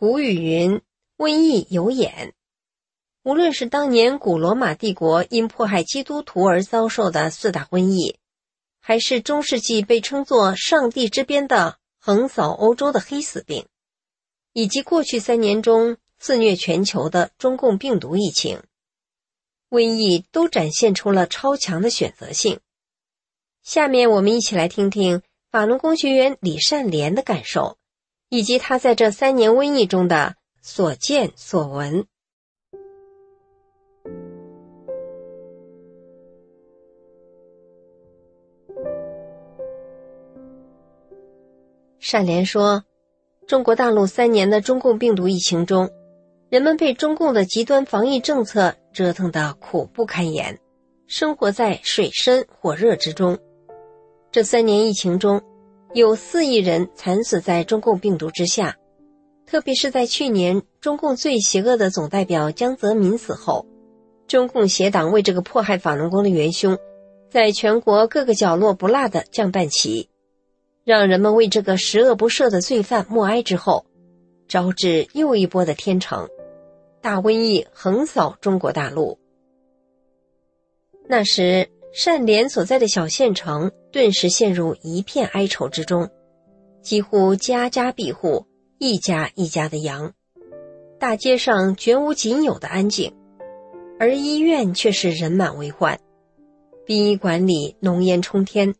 [0.00, 0.80] 古语云
[1.18, 2.32] ：“瘟疫有眼。”
[3.24, 8.16] 无论是当年古罗马帝国因迫害基督徒而遭受的四大瘟疫，
[8.78, 13.66] 还是中世纪被称作“上帝之鞭”的横扫欧洲的黑死病，
[14.52, 18.62] 以及过去三年中肆虐全球的中共病毒疫情，
[19.68, 22.60] 瘟疫都展现出了超强的选择性。
[23.64, 27.78] 下面我们一起来听听法轮功学员李善莲的感受。
[28.30, 32.04] 以及他在这三年瘟疫中的所见所闻。
[41.98, 42.84] 善莲说
[43.46, 45.90] ：“中国大陆三年的中共病毒疫情中，
[46.50, 50.58] 人们被中共的极端防疫政策折腾得苦不堪言，
[51.06, 53.38] 生活在水深火热之中。
[54.30, 55.42] 这三年疫情中。”
[55.94, 58.76] 有四亿人惨死在中共病毒之下，
[59.46, 63.66] 特别是在去年中共最邪恶的总代表江泽民死后，
[64.26, 66.76] 中共邪党为这个迫害法轮功的元凶，
[67.30, 70.10] 在全国各个角落不落的降半旗，
[70.84, 73.86] 让人们为这个十恶不赦的罪犯默哀之后，
[74.46, 76.28] 招致又一波的天成，
[77.00, 79.18] 大瘟疫横扫中国大陆。
[81.08, 81.70] 那时。
[81.92, 86.10] 善莲所在的小县城顿时陷入一片哀愁之中，
[86.82, 88.46] 几乎家家闭户，
[88.78, 90.12] 一家一家的羊，
[90.98, 93.12] 大街上绝无仅有的安静，
[93.98, 95.98] 而医院却是人满为患，
[96.84, 98.74] 殡仪馆里浓烟冲天。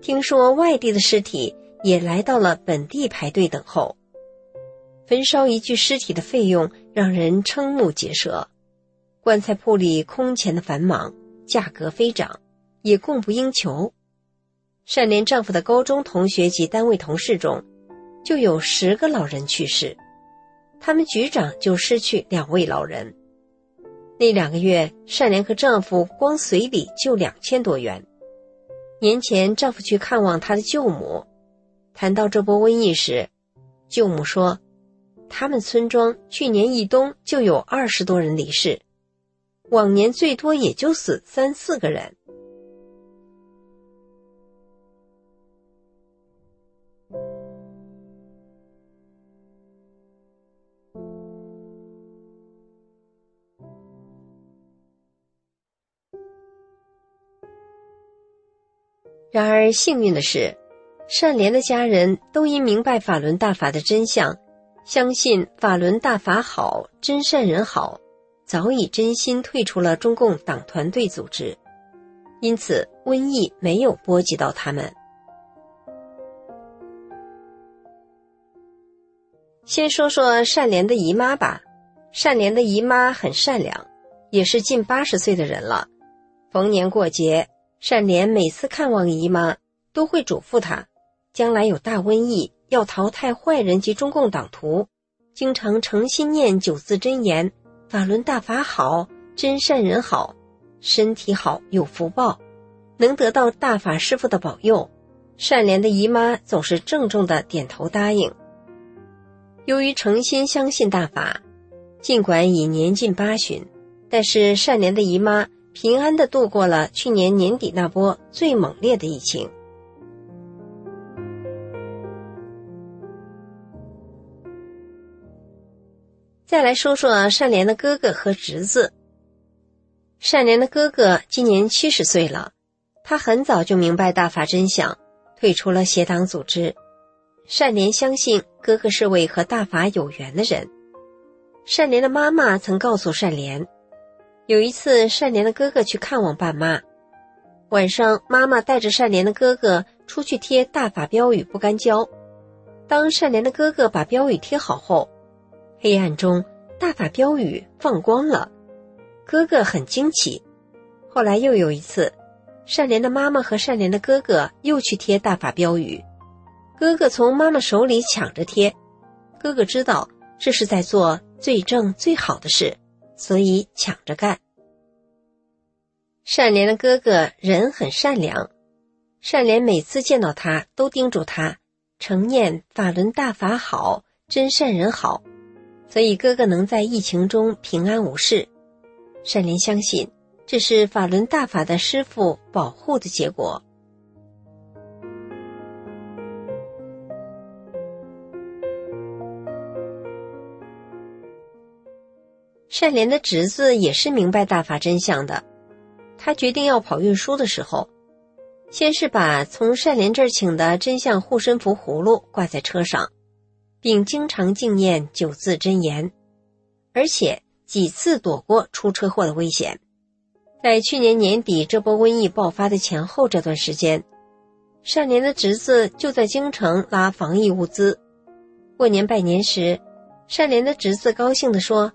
[0.00, 3.96] 听说外地的尸体也来到了本地排队等候，
[5.06, 8.48] 焚烧一具尸体的费用让人瞠目结舌，
[9.20, 11.14] 棺材铺里空前的繁忙。
[11.48, 12.38] 价格飞涨，
[12.82, 13.92] 也供不应求。
[14.84, 17.64] 善莲丈夫的高中同学及单位同事中，
[18.24, 19.96] 就有十个老人去世，
[20.78, 23.14] 他们局长就失去两位老人。
[24.18, 28.04] 那两个月，善莲和丈夫光随礼就两千多元。
[29.00, 31.24] 年前，丈夫去看望他的舅母，
[31.94, 33.28] 谈到这波瘟疫时，
[33.88, 34.58] 舅母说，
[35.28, 38.80] 他们村庄去年一冬就有二十多人离世。
[39.70, 42.14] 往年最多也就死三四个人。
[59.30, 60.56] 然而幸运的是，
[61.06, 64.34] 善莲的家人都因明白法轮大法的真相，
[64.86, 68.00] 相信法轮大法好，真善人好。
[68.48, 71.54] 早已真心退出了中共党团队组织，
[72.40, 74.90] 因此瘟疫没有波及到他们。
[79.66, 81.60] 先说说善莲的姨妈吧，
[82.10, 83.86] 善莲的姨妈很善良，
[84.30, 85.86] 也是近八十岁的人了。
[86.50, 87.46] 逢年过节，
[87.80, 89.58] 善莲每次看望姨妈，
[89.92, 90.86] 都会嘱咐她，
[91.34, 94.86] 将来有大瘟疫，要淘汰坏人及中共党徒，
[95.34, 97.52] 经常诚心念九字真言。
[97.88, 100.34] 法轮大法好，真善人好，
[100.78, 102.38] 身体好有福报，
[102.98, 104.90] 能得到大法师父的保佑，
[105.38, 108.30] 善莲的姨妈总是郑重的点头答应。
[109.64, 111.40] 由于诚心相信大法，
[112.02, 113.66] 尽管已年近八旬，
[114.10, 119.48] 但是善莲的姨妈平安的度过了去年年底那波最猛烈的疫情。
[126.48, 128.94] 再来说说善莲的哥哥和侄子。
[130.18, 132.52] 善莲的哥哥今年七十岁了，
[133.04, 134.96] 他很早就明白大法真相，
[135.38, 136.74] 退出了邪党组织。
[137.46, 140.70] 善莲相信哥哥是位和大法有缘的人。
[141.66, 143.68] 善莲的妈妈曾告诉善莲，
[144.46, 146.80] 有一次善莲的哥哥去看望爸妈，
[147.68, 152.08] 晚上妈妈带着善莲的哥哥出去贴大法标语不干胶。
[152.88, 155.10] 当善莲的哥哥把标语贴好后，
[155.80, 156.44] 黑暗中，
[156.78, 158.50] 大法标语放光了，
[159.24, 160.42] 哥哥很惊奇。
[161.08, 162.12] 后来又有一次，
[162.66, 166.04] 善莲的妈妈和善莲的哥哥又去贴大法标语，
[166.78, 168.74] 哥哥从妈妈手里抢着贴。
[169.38, 170.08] 哥哥知道
[170.38, 172.76] 这是在做最正最好的事，
[173.16, 174.38] 所以抢着干。
[176.24, 178.50] 善莲的哥哥人很善良，
[179.20, 181.58] 善莲每次见到他都叮嘱他：
[181.98, 185.22] 承念法轮大法好，真善人好。
[185.88, 188.46] 所以哥哥能在疫情中平安无事，
[189.24, 190.08] 善莲相信
[190.46, 193.62] 这是法轮大法的师傅保护的结果。
[202.68, 205.42] 善莲的侄子也是明白大法真相的，
[206.16, 207.88] 他决定要跑运输的时候，
[208.70, 213.10] 先是把从善莲这儿请的真相护身符葫芦挂在车上。
[213.80, 216.12] 并经常敬念九字真言，
[216.92, 219.78] 而且几次躲过出车祸的危险。
[220.62, 224.02] 在去年年底这波瘟疫爆发的前后这段时间，
[224.82, 228.00] 善莲的侄子就在京城拉防疫物资。
[228.76, 229.80] 过年拜年时，
[230.26, 231.92] 善莲的侄子高兴地说：“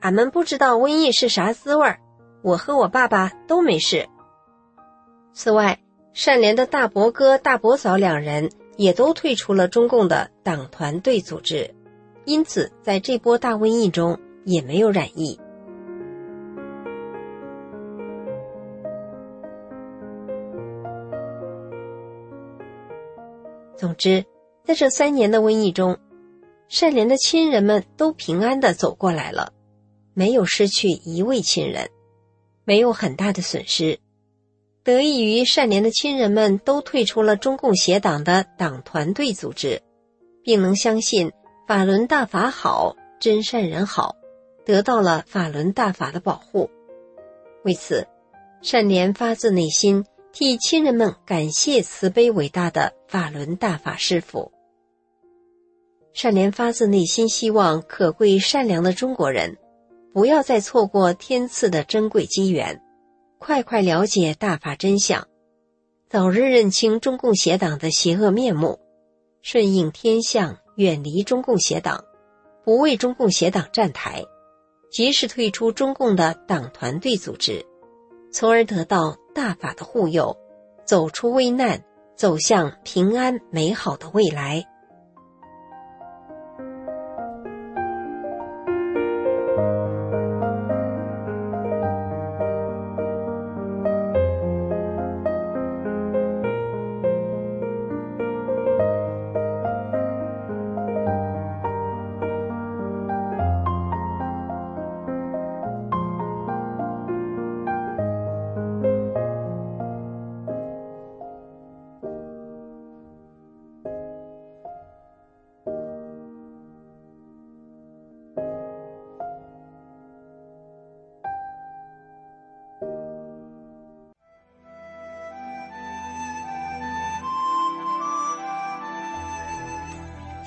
[0.00, 2.00] 俺们不知道瘟疫是啥滋味儿，
[2.42, 4.08] 我和我爸爸都没事。”
[5.32, 5.78] 此外，
[6.12, 8.50] 善莲的大伯哥、大伯嫂两人。
[8.78, 11.68] 也都退出了中共的党团队组织，
[12.24, 15.36] 因此在这波大瘟疫中也没有染疫。
[23.76, 24.24] 总之，
[24.64, 25.98] 在这三年的瘟疫中，
[26.68, 29.52] 善莲的亲人们都平安的走过来了，
[30.14, 31.90] 没有失去一位亲人，
[32.64, 33.98] 没有很大的损失。
[34.88, 39.82] 得益于善莲的亲人们都退出了中共邪党的党团队组织，
[40.42, 41.30] 并能相信
[41.66, 44.16] 法轮大法好，真善人好，
[44.64, 46.70] 得到了法轮大法的保护。
[47.64, 48.06] 为此，
[48.62, 54.50] 善莲发自内心替亲人们感谢慈悲伟大的法轮大法师父。
[56.14, 59.58] 善莲发自内心希望可贵善良的中国人，
[60.14, 62.80] 不要再错过天赐的珍贵机缘。
[63.38, 65.28] 快快了解大法真相，
[66.10, 68.80] 早日认清中共邪党的邪恶面目，
[69.42, 72.04] 顺应天象，远离中共邪党，
[72.64, 74.24] 不为中共邪党站台，
[74.90, 77.64] 及时退出中共的党团队组织，
[78.32, 80.36] 从而得到大法的护佑，
[80.84, 81.82] 走出危难，
[82.16, 84.66] 走向平安美好的未来。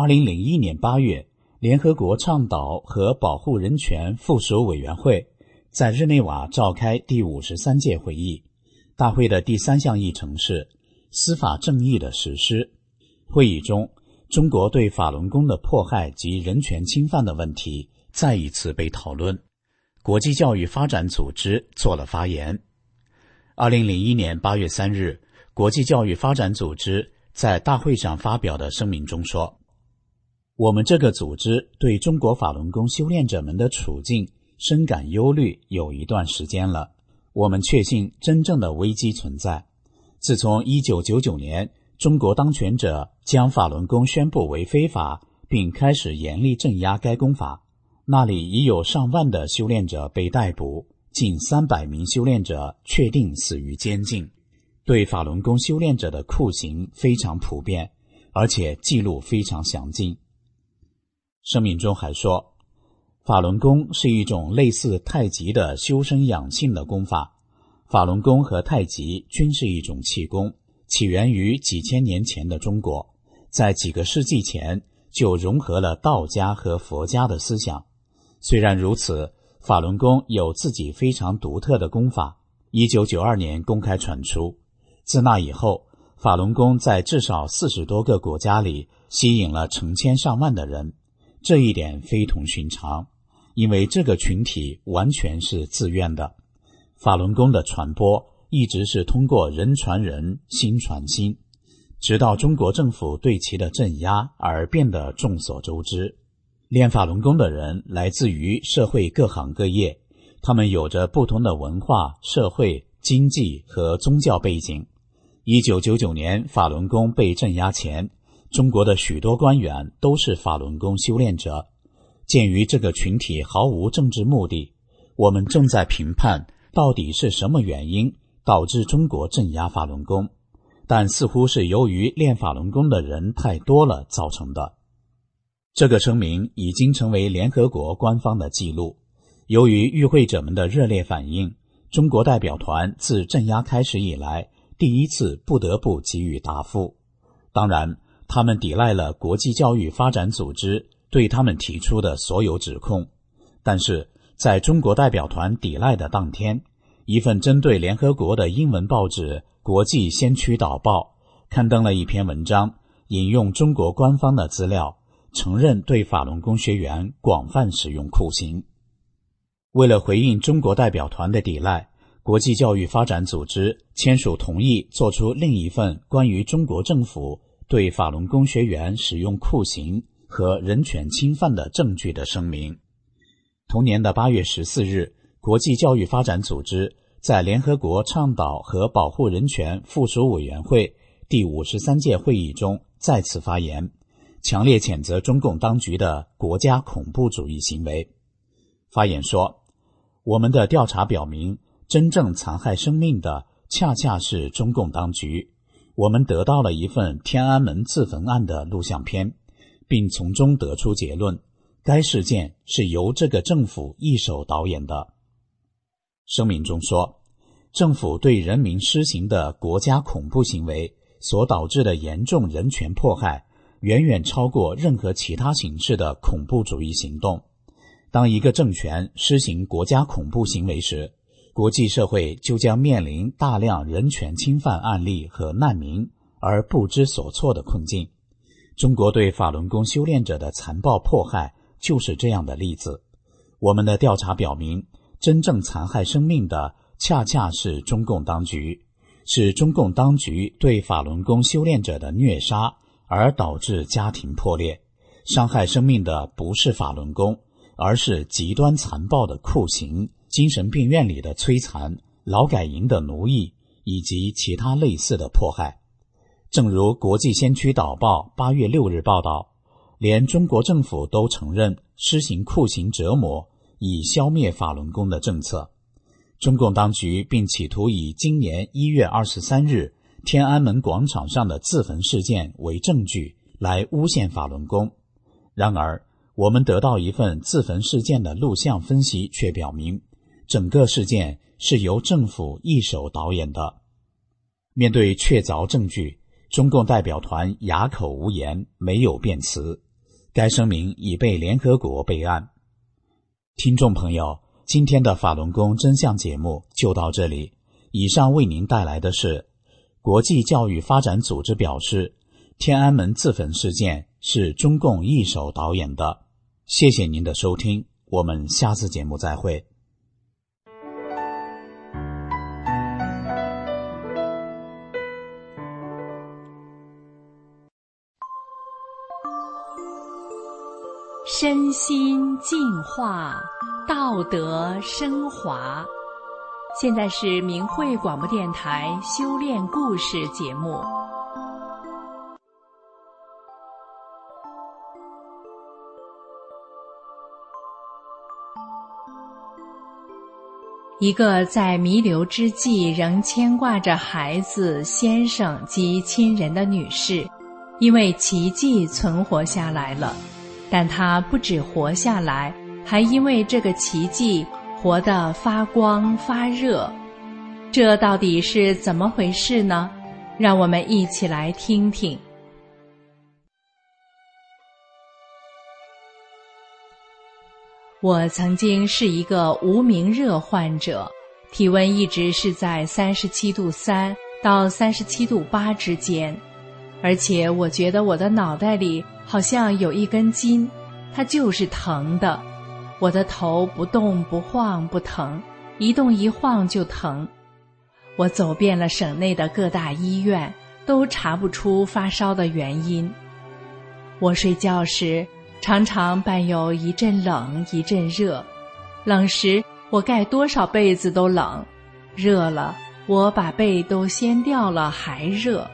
[0.00, 1.26] 二零零一年八月，
[1.58, 5.26] 联合国倡导和保护人权附属委员会
[5.70, 8.44] 在日内瓦召开第五十三届会议。
[8.96, 10.68] 大会的第三项议程是
[11.10, 12.70] 司法正义的实施。
[13.26, 13.90] 会议中，
[14.28, 19.36] 中国对法轮功的迫害及人权侵犯的问题再一次被讨论。
[20.04, 22.56] 国际教育发展组织做了发言。
[23.56, 25.20] 二零零一年八月三日，
[25.54, 29.57] 国际教育发展组织在大会上发表的声明中说
[30.58, 36.90] ：“我们这个组织对中国法轮功修炼者们的处境深感忧虑有一段时间了。
[37.32, 39.66] 我们确信真正的危机存在。
[40.18, 47.64] 自从一九九九年。”中国当权者将法轮功宣布为非法，并开始严厉镇压该功法。
[48.04, 54.30] 那里已有上万的修炼者被逮捕，近三百名修炼者确定死于监禁。
[54.84, 57.90] 对法轮功修炼者的酷刑非常普遍，
[58.32, 60.16] 而且记录非常详尽。
[61.48, 62.52] 声明中还说，
[63.24, 67.38] 法轮功是一种类似太极的修身养性的功法。
[67.86, 70.52] 法轮功和太极均是一种气功。
[70.88, 73.14] 起源于几千年前的中国，
[73.48, 77.82] 在几个世纪前就融合了道家和佛家的思想。
[78.40, 82.36] 虽然如此，法轮功有自己非常独特的功法。
[82.72, 84.58] 一九九二年公开传出，
[85.02, 85.86] 自那以后，
[86.18, 90.92] 法轮功在至少四十多个国家里吸引了成千上万的人。
[91.42, 93.06] 这一点非同寻常，
[93.54, 96.34] 因为这个群体完全是自愿的。
[96.96, 98.38] 法轮功的传播。
[98.50, 101.36] 一直是通过人传人心传心，
[102.00, 106.16] 直到中国政府对其的镇压而变得众所周知。
[106.68, 110.00] 练法轮功的人来自于社会各行各业，
[110.40, 114.86] 他们有着不同的文化、社会、经济和宗教背景。
[115.44, 118.08] 一九九九年法轮功被镇压前，
[118.50, 121.68] 中国的许多官员都是法轮功修炼者。
[122.26, 124.74] 鉴于这个群体毫无政治目的，
[125.16, 128.14] 我们正在评判到底是什么原因。
[128.44, 130.30] 导致中国镇压法轮功，
[130.86, 134.72] 但似乎是由于练法轮功的人太多了造成的。
[135.74, 138.96] 这个声明已经成为联合国官方的记录。
[139.48, 141.56] 由于与会者们的热烈反应，
[141.90, 146.96] 中国代表团自镇压开始以来第一次不得不给予答复。
[147.52, 153.08] 当然，他们抵赖了国际教育发展组织对他们提出的所有指控。
[153.64, 156.62] 但是，在中国代表团抵赖的当天。
[157.06, 161.00] 一份针对联合国的英文报纸《国际先驱导报》
[161.48, 162.74] 刊登了一篇文章，
[163.06, 164.98] 引用中国官方的资料，
[165.32, 168.62] 承认对法轮功学员广泛使用酷刑。
[169.72, 171.88] 为了回应中国代表团的抵赖，
[172.22, 182.78] 国际教育发展组织签署同意，作出另一份关于中国政府对法轮功学员使用酷刑和人权侵犯的证据的声明。
[183.68, 185.14] 同年的八月十四日。
[185.40, 190.94] 国际教育发展组织在联合国倡导和保护人权附属委员会
[191.28, 193.92] 第五十三届会议中再次发言，
[194.42, 198.10] 强烈谴责中共当局的国家恐怖主义行为。
[198.90, 199.62] 发言说
[200.24, 205.52] ：“我们的调查表明，真正残害生命的恰恰是中共当局。
[205.98, 209.34] 我们得到了一份天安门自焚案的录像片，
[209.88, 211.40] 并从中得出结论：
[211.82, 215.14] 该事件是由这个政府一手导演的。”
[216.24, 217.20] 声明中说，
[217.72, 223.46] 政府对人民施行的国家恐怖行为所导致的严重人权迫害，
[223.80, 227.42] 远远超过任何其他形式的恐怖主义行动。
[228.12, 231.12] 当一个政权施行国家恐怖行为时，
[231.58, 238.08] 国际社会就将面临大量人权侵犯案例和难民而不知所措的困境。
[238.76, 243.02] 中国对法轮功修炼者的残暴迫害就是这样的例子。
[243.58, 244.86] 我们的调查表明。
[245.18, 248.84] 真正残害生命的，恰恰是中共当局，
[249.26, 252.72] 是中共当局对法轮功修炼者的虐杀，
[253.08, 254.80] 而导致家庭破裂。
[255.24, 257.40] 伤害生命的不是法轮功，
[257.76, 263.52] 而是极端残暴的酷刑、精神病院里的摧残、劳改营的奴役
[263.84, 265.80] 以及其他类似的迫害。
[266.50, 269.52] 正如《国际先驱导报》八月六日报道，
[269.98, 273.48] 连中国政府都承认施行酷刑折磨。
[273.80, 275.70] 以消灭法轮功的政策，
[276.40, 279.94] 中共当局并企图以今年一月二十三日
[280.24, 284.90] 天安门广场上的自焚事件为证据来诬陷法轮功。
[285.54, 286.02] 然而，
[286.34, 290.00] 我们得到一份自焚事件的录像分析，却表明
[290.48, 293.82] 整个事件是由政府一手导演的。
[294.72, 299.82] 面对确凿证据，中共代表团哑口无言，没有辩词。
[300.32, 302.50] 该声明已被联合国备案。
[303.56, 307.52] 听众朋友，今天的法轮功真相节目就到这里。
[307.90, 309.48] 以上为您带来的是
[310.00, 312.14] 国际教育发展组织表示，
[312.56, 316.20] 天安门自焚事件是中共一手导演的。
[316.66, 319.66] 谢谢您的收听，我们下次节目再会。
[331.40, 333.40] 身心净化，
[333.86, 335.86] 道德升华。
[336.80, 340.80] 现在是明慧广播电台修炼故事节目。
[350.98, 357.24] 一个在弥留之际仍牵挂着孩子、先生及亲人的女士，
[357.78, 360.16] 因为奇迹存活下来了。
[360.70, 362.52] 但他不止活下来，
[362.84, 364.46] 还因为这个奇迹
[364.76, 366.90] 活得发光发热。
[367.70, 369.90] 这到底是怎么回事呢？
[370.38, 372.18] 让我们一起来听听。
[378.00, 381.10] 我曾经是一个无名热患者，
[381.50, 386.36] 体温一直是在三十七度三到三十七度八之间。
[387.02, 390.68] 而且我觉得我的脑袋里好像有一根筋，
[391.14, 392.40] 它就是疼的。
[392.98, 395.40] 我的头不动不晃不疼，
[395.78, 397.28] 一动一晃就疼。
[398.16, 400.52] 我走遍了省内的各大医院，
[400.86, 403.08] 都查不出发烧的原因。
[404.18, 405.24] 我睡觉时
[405.60, 408.42] 常常伴有一阵冷一阵热，
[409.04, 411.64] 冷时我盖多少被子都冷，
[412.16, 412.74] 热了
[413.06, 415.70] 我把被都掀掉了还热。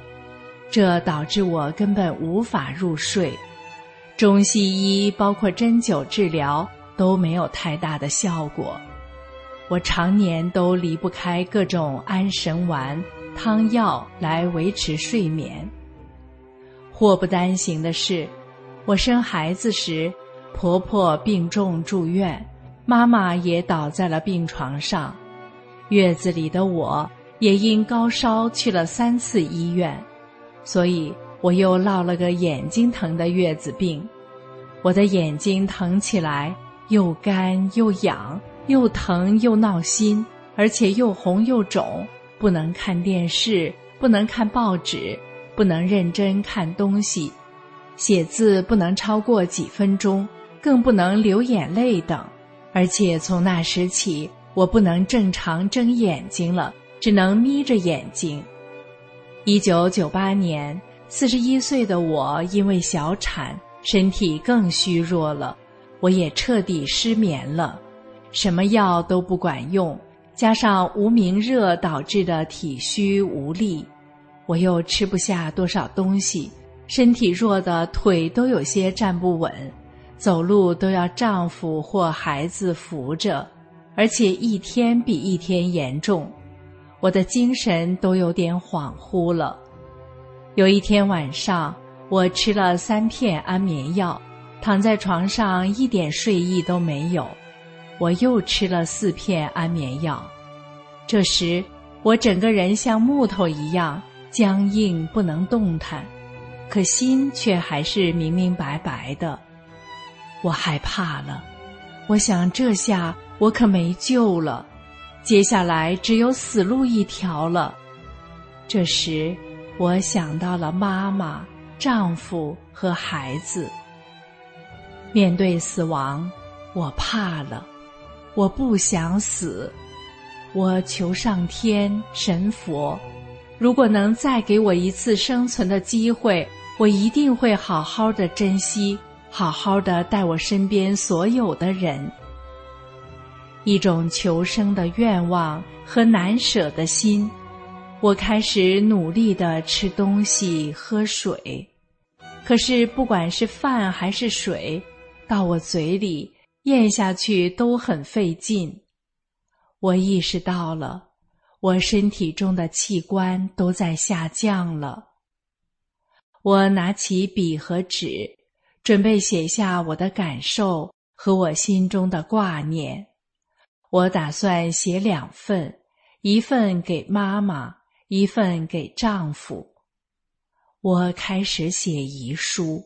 [0.75, 3.33] 这导致我根本无法入睡，
[4.17, 8.77] 中西医包括针灸治疗都没有太大的效果，
[9.69, 13.01] 我常年都离不开各种安神丸、
[13.37, 15.65] 汤药来维持睡眠。
[16.91, 18.27] 祸不单行的是，
[18.85, 20.13] 我生孩子时，
[20.55, 22.45] 婆婆病重住院，
[22.85, 25.15] 妈妈也倒在了病床上，
[25.91, 27.09] 月子里的我
[27.39, 29.97] 也因高烧去了三次医院。
[30.65, 34.03] 所以我又落了个眼睛疼的月子病，
[34.83, 36.55] 我的眼睛疼起来
[36.89, 40.25] 又干又痒，又疼又闹心，
[40.57, 42.07] 而且又红又肿，
[42.39, 45.19] 不能看电视，不能看报纸，
[45.55, 47.31] 不能认真看东西，
[47.97, 50.27] 写字不能超过几分钟，
[50.61, 52.19] 更不能流眼泪等。
[52.73, 58.43] 而且从那时起，我不能正常睁眼睛了，只能眯着眼睛。
[59.47, 65.55] 一九九八年，四十一岁的我因为小产，身体更虚弱了，
[66.01, 67.79] 我也彻底失眠了，
[68.33, 69.99] 什么药都不管用，
[70.35, 73.85] 加上无名热导致的体虚无力，
[74.47, 76.51] 我又吃不下多少东西，
[76.87, 79.53] 身体弱的腿都有些站不稳，
[80.17, 83.47] 走路都要丈夫或孩子扶着，
[83.95, 86.27] 而且一天比一天严重。
[87.05, 89.59] 我的精神都有点恍惚了。
[90.55, 91.77] 有一天晚上，
[92.09, 94.19] 我吃了三片安眠药，
[94.63, 97.29] 躺在床上一点睡意都没有。
[97.99, 100.25] 我又吃了四片安眠药，
[101.07, 101.63] 这时
[102.03, 106.03] 我整个人像木头一样僵硬不能动弹，
[106.71, 109.39] 可心却还是明明白白的。
[110.43, 111.45] 我害怕了，
[112.07, 114.65] 我想这下我可没救了。
[115.25, 117.75] 接下来只有死路一条了。
[118.69, 119.35] 这时，
[119.79, 121.45] 我想到了妈妈、
[121.79, 123.69] 丈夫和孩子。
[125.13, 126.31] 面对死亡，
[126.75, 127.67] 我怕了，
[128.35, 129.73] 我不想死。
[130.53, 132.99] 我求上天、神佛，
[133.59, 136.47] 如果能再给我一次生存的机会，
[136.79, 138.99] 我一定会好好的珍惜，
[139.31, 142.13] 好好的待我身边所有的人。
[143.65, 147.31] 一种求生的愿望和难舍的心，
[148.01, 151.67] 我开始努力的吃东西、喝水。
[152.45, 154.83] 可是，不管是饭还是水，
[155.27, 156.31] 到我嘴里
[156.65, 158.83] 咽下去都很费劲。
[159.81, 161.03] 我意识到了，
[161.61, 165.03] 我身体中的器官都在下降了。
[166.43, 168.29] 我拿起笔和纸，
[168.83, 173.07] 准备写下我的感受和我心中的挂念。
[173.95, 175.73] 我打算写两份，
[176.21, 177.77] 一份给妈妈，
[178.09, 179.73] 一份给丈夫。
[180.81, 182.83] 我开始写遗书，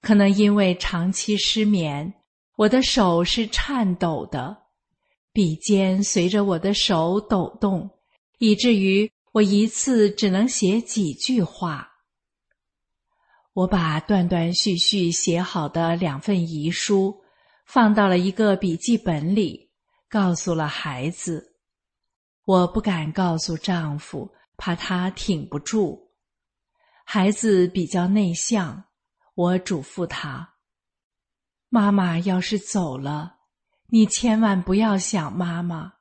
[0.00, 2.12] 可能因为长期失眠，
[2.56, 4.64] 我的手是颤抖的，
[5.32, 7.88] 笔尖随着我的手抖动，
[8.38, 11.88] 以至于我一次只能写几句话。
[13.52, 17.22] 我把断断续续写好的两份遗书
[17.64, 19.63] 放到了一个笔记本里，
[20.08, 21.56] 告诉了孩子。
[22.44, 26.12] 我不敢告诉丈夫，怕他挺不住。
[27.04, 28.84] 孩子比较内向，
[29.34, 30.54] 我嘱咐他
[31.70, 33.36] ：“妈妈要是走了，
[33.88, 35.94] 你千万不要想妈妈。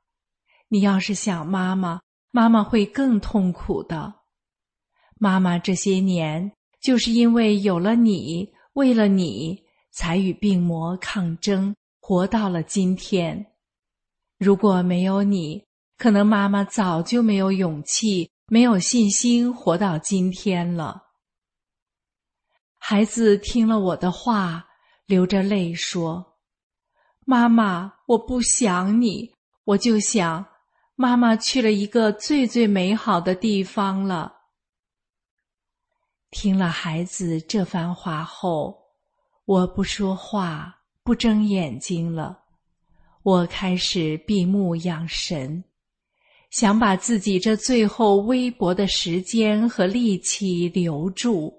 [0.70, 4.14] 你要是想妈妈，妈妈会更痛苦的。
[5.16, 6.52] 妈妈这些年……”
[6.84, 13.53] 就是因为有了你，为了你，才与病魔抗争，活到了今天。
[14.44, 15.64] 如果没有你，
[15.98, 21.02] 可能妈妈早就没有勇气、没有信心活到今天了。
[22.78, 24.66] 孩子听了我的话，
[25.06, 26.36] 流着泪说
[27.26, 30.46] ：“妈妈，我不想你，我就想，
[30.96, 34.34] 妈妈去了一个最最美好的地方了。”
[36.32, 38.78] 听了孩子这番话后，
[39.46, 42.43] 我不说话，不睁眼睛了。
[43.24, 45.64] 我开始闭目养神，
[46.52, 51.54] 想把自己这最后微薄的时间和力气留住，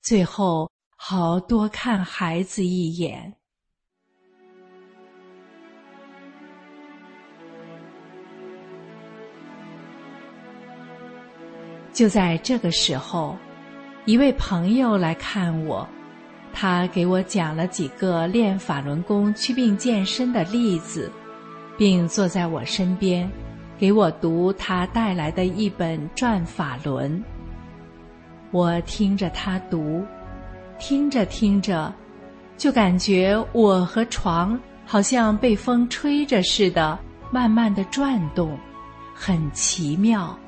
[0.00, 3.34] 最后好多看孩子一眼。
[11.92, 13.36] 就在这个时候。
[14.06, 15.88] 一位朋友来看我，
[16.54, 21.10] 他给我讲了几个练法轮功祛病健身的例子，
[21.76, 23.28] 并坐在我身边，
[23.76, 27.18] 给我读他带来的一本《转法轮》。
[28.52, 30.04] 我听着他读，
[30.78, 31.92] 听着听着，
[32.56, 36.96] 就感觉我和床好像被风吹着似的，
[37.32, 38.56] 慢慢的转动，
[39.12, 40.38] 很奇妙。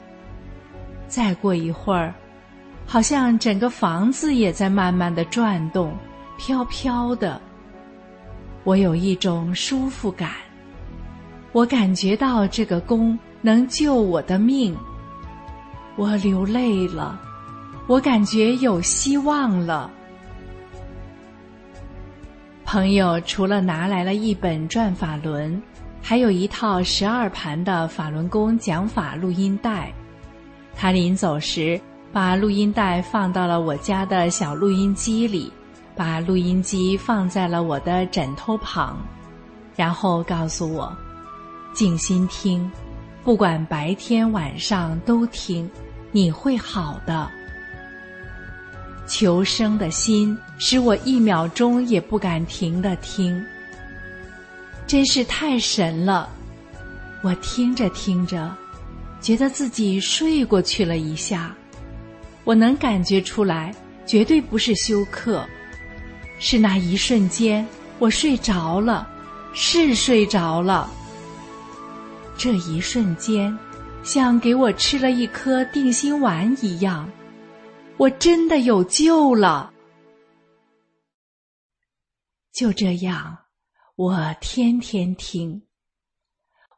[1.09, 2.15] 再过一会儿。
[2.87, 5.93] 好像整个房子也在慢慢的转动，
[6.39, 7.41] 飘飘的。
[8.63, 10.31] 我有一种舒服感，
[11.53, 14.77] 我感觉到这个功能救我的命。
[15.97, 17.21] 我流泪了，
[17.87, 19.91] 我感觉有希望了。
[22.65, 25.55] 朋友除了拿来了一本《转法轮》，
[26.03, 29.93] 还有一套十二盘的法轮功讲法录音带。
[30.75, 31.81] 他临走时。
[32.17, 35.53] 把录音带放到了我家的小录音机里，
[35.95, 38.97] 把录音机放在了我的枕头旁，
[39.77, 40.91] 然后告诉我
[41.77, 42.73] ：“静心听，
[43.23, 45.71] 不管白天晚上都听，
[46.11, 47.31] 你会好的。”
[49.07, 53.45] 求生的心使我一秒钟也不敢停的听，
[54.87, 56.31] 真是太神了！
[57.21, 58.51] 我听着听着，
[59.21, 61.55] 觉得自己睡过去了一下。
[62.47, 63.75] 我能感觉出来，
[64.07, 65.45] 绝对不是休克，
[66.39, 67.67] 是那一瞬间
[67.99, 69.11] 我睡着了，
[69.53, 70.89] 是睡着了。
[72.39, 73.59] 这一瞬间，
[74.05, 77.11] 像给我吃了一颗定心丸一样，
[77.97, 79.73] 我真的有救了。
[82.53, 83.37] 就这样，
[83.97, 85.61] 我天天听，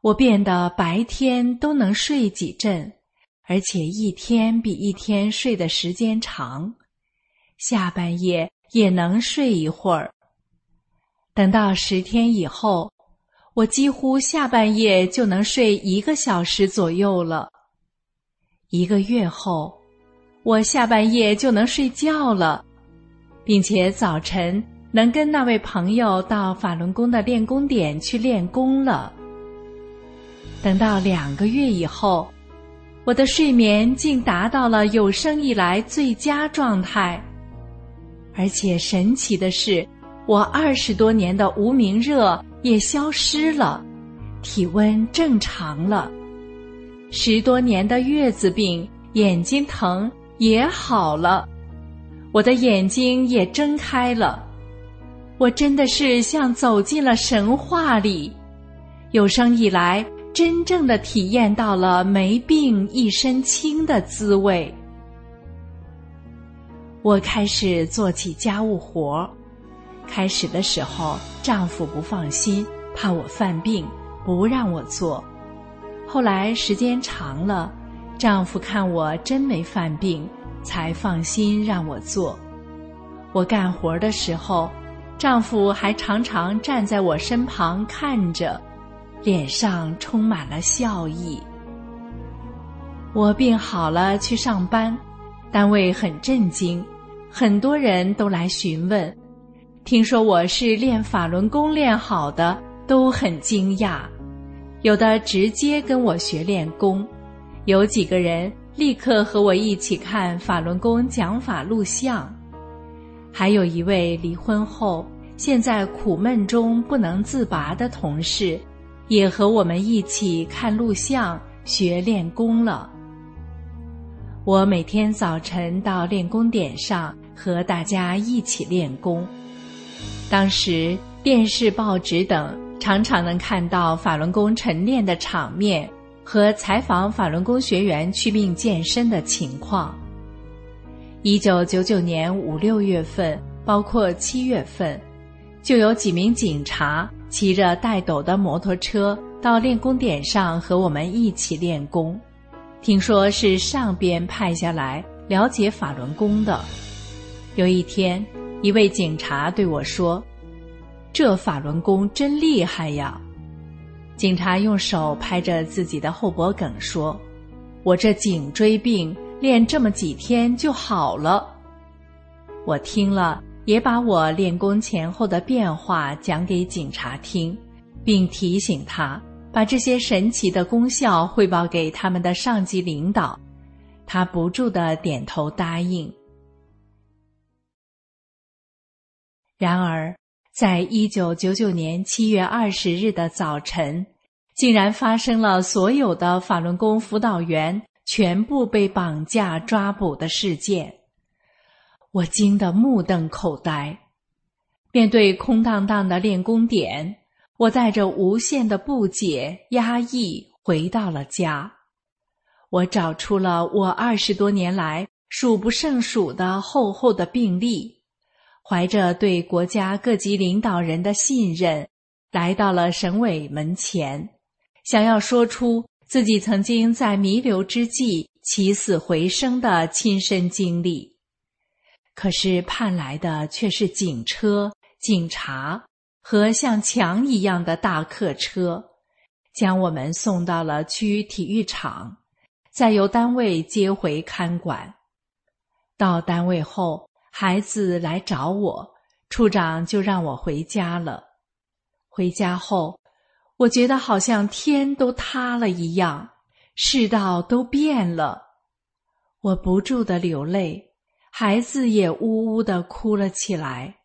[0.01, 2.91] 我变得白天都能睡几阵。
[3.49, 6.71] 而且一天比一天睡的时间长，
[7.57, 10.13] 下半夜也能睡一会儿。
[11.33, 12.93] 等到十天以后，
[13.55, 17.49] 我几乎下半夜就能睡一个小时左右了。
[18.69, 19.73] 一个月后，
[20.43, 22.63] 我下半夜就能睡觉了，
[23.43, 29.11] 并且早晨能跟那位朋友到法轮功的练功点去练功了。
[30.61, 32.31] 等到两个月以后。
[33.09, 37.19] 我的睡眠竟达到了有生以来最佳状态，
[38.35, 39.83] 而且神奇的是，
[40.27, 43.83] 我二十多年的无名热也消失了，
[44.43, 46.11] 体温正常了，
[47.09, 51.49] 十多年的月子病、眼睛疼也好了，
[52.31, 54.47] 我的眼睛也睁开了，
[55.39, 58.31] 我真的是像走进了神话里，
[59.13, 60.05] 有生以来。
[60.39, 64.73] 真正的体验到了没病一身轻的滋味。
[67.01, 69.29] 我开始做起家务活
[70.07, 73.85] 开始的时候，丈夫不放心，怕我犯病，
[74.23, 75.21] 不让我做。
[76.07, 77.69] 后来时间长了，
[78.17, 80.25] 丈夫看我真没犯病，
[80.63, 82.39] 才放心让我做。
[83.33, 84.71] 我干活的时候，
[85.17, 88.57] 丈夫还常常站在我身旁看着。
[89.21, 91.39] 脸上充满了笑意。
[93.13, 94.95] 我病好了去上班，
[95.51, 96.83] 单位很震惊，
[97.29, 99.15] 很多人都来询问。
[99.83, 104.01] 听说我是练法轮功练好的，都很惊讶。
[104.83, 107.05] 有的直接跟我学练功，
[107.65, 112.33] 有几个人立刻和我一起看法轮功讲法录像。
[113.33, 115.05] 还有一位离婚后
[115.35, 118.59] 现在苦闷中不能自拔的同事，
[119.09, 122.89] 也和我们一起看录像学练功了。
[124.45, 129.27] 我每天早晨到练功点上和大家一起练功。
[130.29, 135.89] 当时电视、报纸等常常能看到法轮功晨练的场面
[136.23, 139.97] 和采访法轮功学员去病健身的情况。
[141.23, 144.99] 一九九九年五六月份，包括七月份，
[145.61, 152.19] 就有几名警察骑着带斗的摩托车到练功点上和我们一起练功。
[152.81, 156.59] 听说是上边派下来了解法轮功的。
[157.55, 158.25] 有一天，
[158.61, 160.23] 一位警察对我说
[161.11, 163.19] ：“这法轮功真厉害呀！”
[164.15, 167.19] 警察用手拍着自己的后脖梗说
[167.83, 171.47] ：“我这颈椎病练这么几天就好了。”
[172.65, 177.55] 我听了，也把我练功前后的变化讲给警察听，
[178.03, 179.21] 并提醒他。
[179.53, 183.39] 把这些神奇的功效汇报给他们的上级领导，
[184.07, 186.11] 他不住的点头答应。
[189.59, 190.15] 然而，
[190.51, 194.03] 在一九九九年七月二十日的早晨，
[194.55, 200.91] 竟然发生了所有的法轮功辅导员全部被绑架抓捕的事件。
[202.11, 203.99] 我惊得目瞪口呆，
[204.91, 207.17] 面对空荡荡的练功点。
[207.57, 211.71] 我带着无限的不解、压抑回到了家。
[212.69, 218.01] 我找出了我二十多年来数不胜数的厚厚的病历，
[218.63, 221.87] 怀着对国家各级领导人的信任，
[222.31, 224.29] 来到了省委门前，
[224.85, 231.18] 想要说出自己曾经在弥留之际起死回生的亲身经历。
[232.19, 235.81] 可是盼来的却是警车、警察。
[236.21, 238.83] 和像墙一样的大客车，
[239.53, 242.17] 将我们送到了区体育场，
[242.71, 244.93] 再由单位接回看管。
[245.97, 248.85] 到单位后，孩子来找我，
[249.29, 251.23] 处长就让我回家了。
[252.09, 252.99] 回家后，
[253.55, 256.29] 我觉得好像天都塌了一样，
[256.75, 258.43] 世道都变了。
[259.39, 260.88] 我不住的流泪，
[261.41, 263.95] 孩子也呜呜的哭了起来。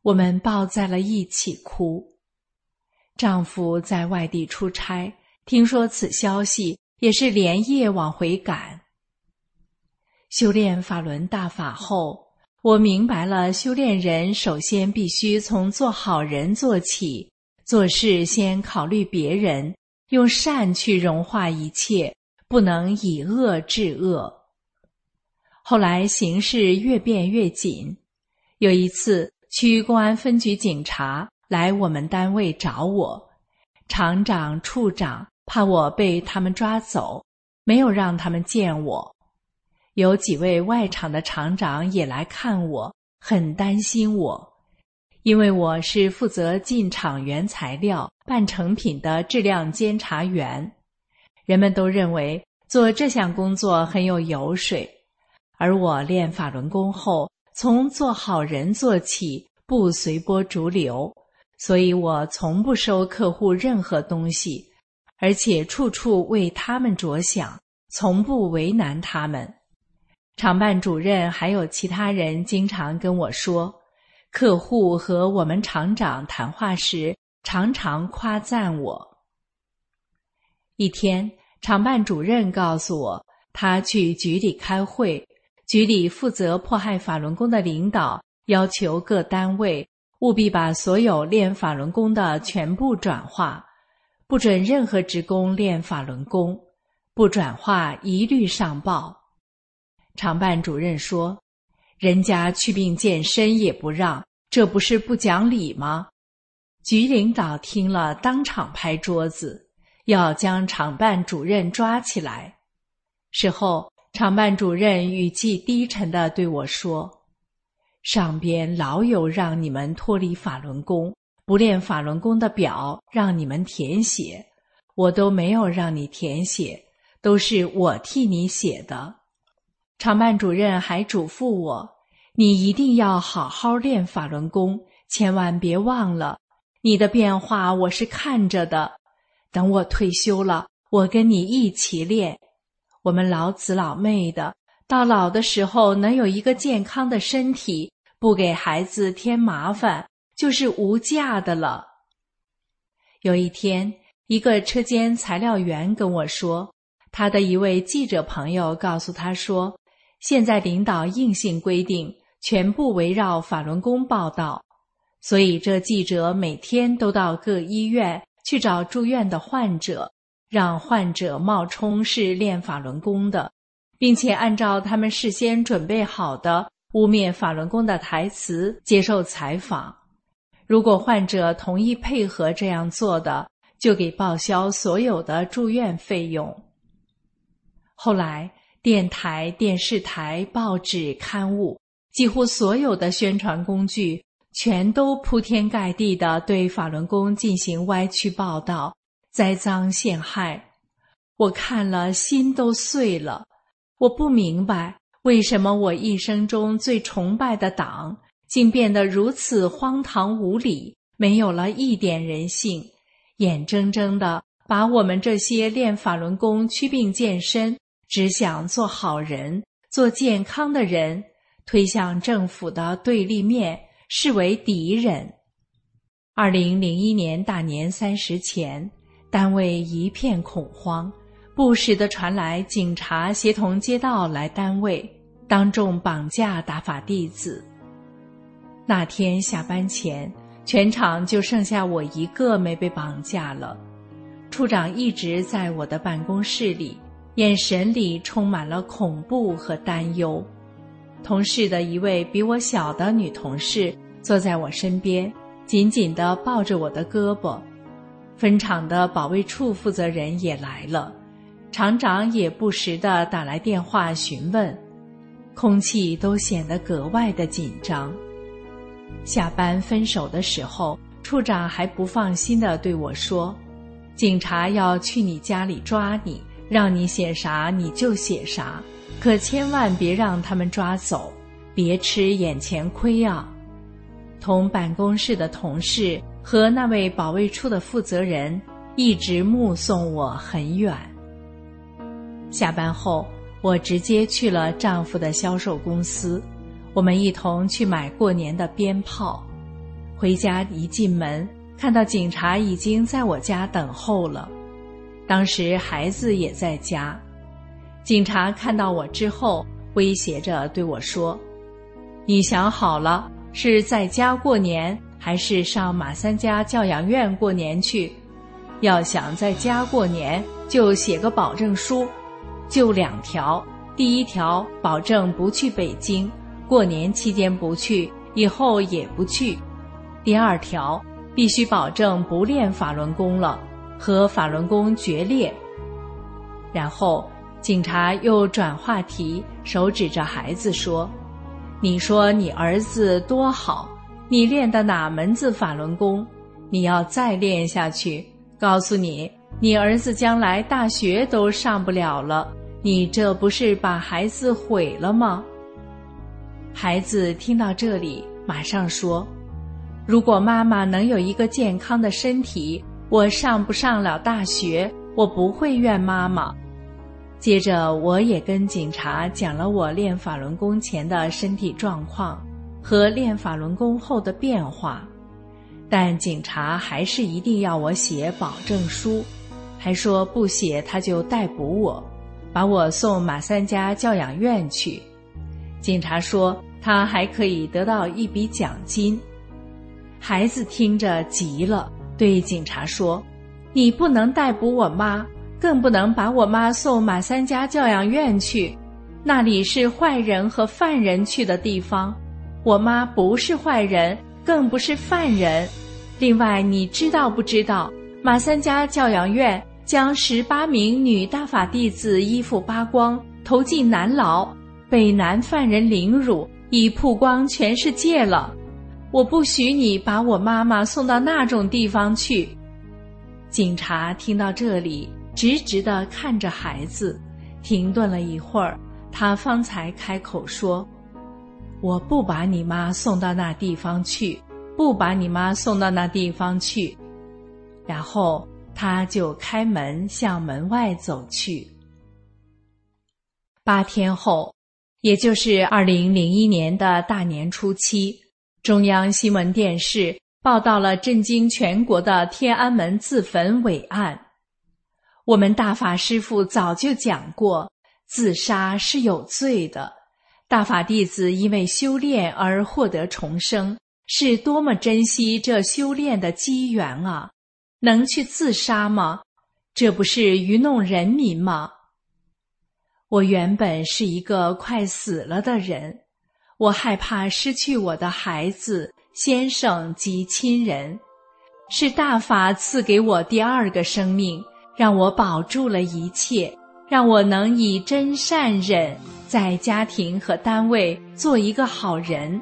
[0.00, 2.02] 我们抱在了一起哭。
[3.14, 5.12] 丈夫在外地出差，
[5.44, 8.80] 听说此消息，也是连夜往回赶。
[10.30, 12.18] 修炼法轮大法后，
[12.62, 17.30] 我明白了，修炼人首先必须从做好人做起，
[17.66, 19.76] 做事先考虑别人，
[20.08, 22.16] 用善去融化一切，
[22.48, 24.41] 不能以恶制恶。
[25.62, 27.96] 后来形势越变越紧，
[28.58, 29.32] 有一次。
[29.54, 33.22] 区公安分局警察来我们单位找我，
[33.86, 37.22] 厂长、处长怕我被他们抓走，
[37.64, 39.14] 没有让他们见我。
[39.92, 44.52] 有几位外厂的厂长也来看我，很担心我，
[45.22, 50.72] 因为我是负责进厂原材料、半成品的质量监察员。
[51.44, 54.90] 人们都认为做这项工作很有油水，
[55.62, 57.30] 而我练法轮功后。
[57.54, 61.14] 从做好人做起，不随波逐流，
[61.56, 64.66] 所以我从不收客户任何东西，
[65.18, 67.56] 而且处处为他们着想，
[67.90, 69.54] 从不为难他们。
[70.34, 73.72] 厂办主任还有其他人经常跟我说，
[74.32, 79.00] 客户和我们厂长谈话时常常夸赞我。
[80.74, 85.24] 一天，厂办主任告诉我，他去局里开会。
[85.72, 93.64] 局里负责迫害法轮功的领导要求各单位务必把所有练法轮功的全部转化，
[94.26, 96.60] 不准任何职工练法轮功，
[97.14, 99.18] 不转化一律上报。
[100.14, 101.42] 厂办主任说
[101.96, 106.06] ：“人家去病健身也不让，这不是不讲理吗？”
[106.84, 109.70] 局领导听了当场拍桌子，
[110.04, 112.58] 要将厂办主任抓起来。
[113.30, 113.90] 事后。
[114.12, 117.10] 常办主任语气低沉的对我说
[118.04, 121.14] ：“上边老有让你们脱离法轮功、
[121.46, 124.44] 不练法轮功的表，让你们填写，
[124.94, 126.84] 我都没有让你填写，
[127.22, 129.14] 都是我替你写的。
[129.98, 131.88] 常办主任还嘱咐我，
[132.34, 136.38] 你一定要好好练法轮功，千万别忘了。
[136.82, 138.92] 你的变化我是看着的，
[139.50, 142.38] 等我退休了，我跟你一起练。
[143.02, 144.54] 我们老子老妹的，
[144.86, 151.84] 到老的时候能有一个健康的身体，不给孩子添麻烦，就是无价的了。
[153.22, 153.92] 有一天，
[154.28, 156.72] 一个车间材料员跟我说，
[157.10, 159.76] 他的一位记者朋友告诉他说，
[160.20, 164.62] 现在领导硬性规定，全部围绕法轮功报道。
[165.20, 170.12] 所以，这记者每天都到各医院去找住院的患者，
[170.52, 173.50] 让患者冒充是练法轮功的，
[173.96, 179.96] 并且按照他们事先准备好的污蔑法轮功的台词接受采访。
[180.66, 186.54] 如果患者同意配合这样做的，就给报销所有的住院费用。
[187.94, 191.80] 后来，电台、电视台、报纸、刊物，
[192.12, 194.22] 几乎所有的宣传工具。
[194.54, 198.94] 全都铺天盖地的对法轮功进行歪曲报道、
[199.32, 200.62] 栽赃陷害，
[201.36, 203.44] 我看了心都碎了。
[203.98, 208.16] 我不明白为什么我一生中最崇拜的党，
[208.46, 212.84] 竟变得如此荒唐无理，没有了一点人性，
[213.38, 217.76] 眼睁睁的把我们这些练法轮功、祛病健身、
[218.08, 221.24] 只想做好人、做健康的人，
[221.64, 223.80] 推向政府的对立面。
[224.14, 225.32] 视为敌人。
[226.34, 228.90] 二零零一年大年三十前，
[229.32, 231.10] 单位一片恐慌，
[231.54, 235.10] 不时的传来警察协同街道来单位，
[235.48, 237.64] 当众绑架打法弟子。
[238.84, 240.30] 那天下班前，
[240.66, 243.74] 全场就剩下我一个没被绑架了。
[244.50, 246.98] 处长一直在我的办公室里，
[247.36, 250.44] 眼神里充满了恐怖和担忧。
[251.24, 255.32] 同事的一位比我小的女同事坐在我身边，
[255.64, 257.58] 紧紧地抱着我的胳膊。
[258.36, 261.12] 分厂的保卫处负责人也来了，
[261.70, 264.76] 厂长也不时地打来电话询问，
[265.54, 268.12] 空气都显得格外的紧张。
[269.24, 273.54] 下班分手的时候，处长还不放心地对我说
[274.16, 278.82] ：“警察要去你家里抓你，让你写啥你就写啥。”
[279.20, 281.32] 可千万别让他们抓走，
[281.76, 283.48] 别吃眼前亏啊！
[284.40, 288.60] 同办公室的同事和那位保卫处的负责人
[288.96, 290.94] 一直目送我很远。
[292.50, 293.26] 下班后，
[293.62, 296.42] 我直接去了丈夫的销售公司，
[296.92, 299.42] 我们一同去买过年的鞭炮。
[300.16, 304.48] 回家一进门，看到警察已经在我家等候了，
[305.26, 307.18] 当时孩子也在家。
[308.04, 311.38] 警察看到我之后，威胁着对我说
[312.26, 318.12] ：“你想好了是在家过年，还是上马三家教养院过年去？
[318.80, 322.04] 要想在家过年，就写个保证书，
[322.68, 326.28] 就两条：第一条，保证不去北京，
[326.66, 329.56] 过年期间不去，以后也不去；
[330.24, 331.00] 第二条，
[331.36, 333.60] 必须保证不练法轮功了，
[333.96, 335.54] 和法轮功决裂。”
[336.74, 337.30] 然后。
[337.60, 341.08] 警察又转话题，手指着孩子说
[341.80, 343.88] ：“你说你儿子多好，
[344.32, 346.26] 你练的哪门子法轮功？
[346.70, 348.24] 你要再练下去，
[348.58, 352.50] 告诉你，你儿子将来大学都上不了了。
[352.80, 355.44] 你这不是把孩子毁了吗？”
[356.72, 359.28] 孩子听到这里，马上说
[360.08, 366.54] ：“如果妈妈能有一个健康的身体，我上不上了大学，我不会怨妈妈。”
[367.38, 372.42] 接着，我也跟警察讲了我练法轮功前的身体状况
[372.82, 375.06] 和练法轮功后的变化，
[375.88, 379.24] 但警察还是一定要我写保证书，
[379.78, 382.02] 还说不写他就逮捕我，
[382.52, 385.00] 把我送马三家教养院去。
[385.80, 389.18] 警察说他还可以得到一笔奖金。
[390.18, 393.22] 孩子听着急了，对警察说
[393.72, 395.24] ：“你不能逮捕我妈。”
[395.62, 398.76] 更不能把我妈送马三家教养院去，
[399.22, 402.12] 那里是坏人和犯人去的地方。
[402.64, 405.68] 我妈不是坏人，更不是犯人。
[406.18, 407.92] 另外，你知道不知道，
[408.22, 414.48] 马三家教养院将十八名女大法弟子衣服扒光，投进男牢，
[414.88, 418.54] 被男犯人凌辱，已曝光全世界了。
[419.10, 422.48] 我不许你把我妈妈送到那种地方去。
[423.50, 425.08] 警察听到这里。
[425.34, 427.18] 直直的看着孩子，
[427.62, 428.78] 停顿了一会儿，
[429.10, 430.86] 他方才开口说
[431.82, 434.40] ：“我不把你妈送到那地方去，
[434.76, 436.96] 不把你妈送到那地方去。”
[437.84, 441.68] 然后他就开门向门外走去。
[443.64, 444.54] 八天后，
[445.00, 448.16] 也就是二零零一年的大年初七，
[448.62, 454.18] 中央新闻电视报道了震惊全国的天安门自焚伟案。
[455.24, 457.70] 我们大法师父早就讲过，
[458.06, 459.92] 自杀是有罪的。
[460.52, 467.30] 大法弟子因为修炼而获得重生，是多么珍惜这修炼的机缘啊！
[467.80, 469.22] 能去自杀吗？
[469.72, 471.70] 这不是愚弄人民吗？
[473.08, 476.00] 我原本是一个快死了的人，
[476.58, 481.00] 我害怕失去我的孩子、先生及亲人，
[481.70, 484.44] 是大法赐给我第二个生命，
[484.76, 486.54] 让我保住了一切，
[486.92, 488.94] 让我能以真善忍
[489.26, 492.38] 在家庭和单位做一个好人。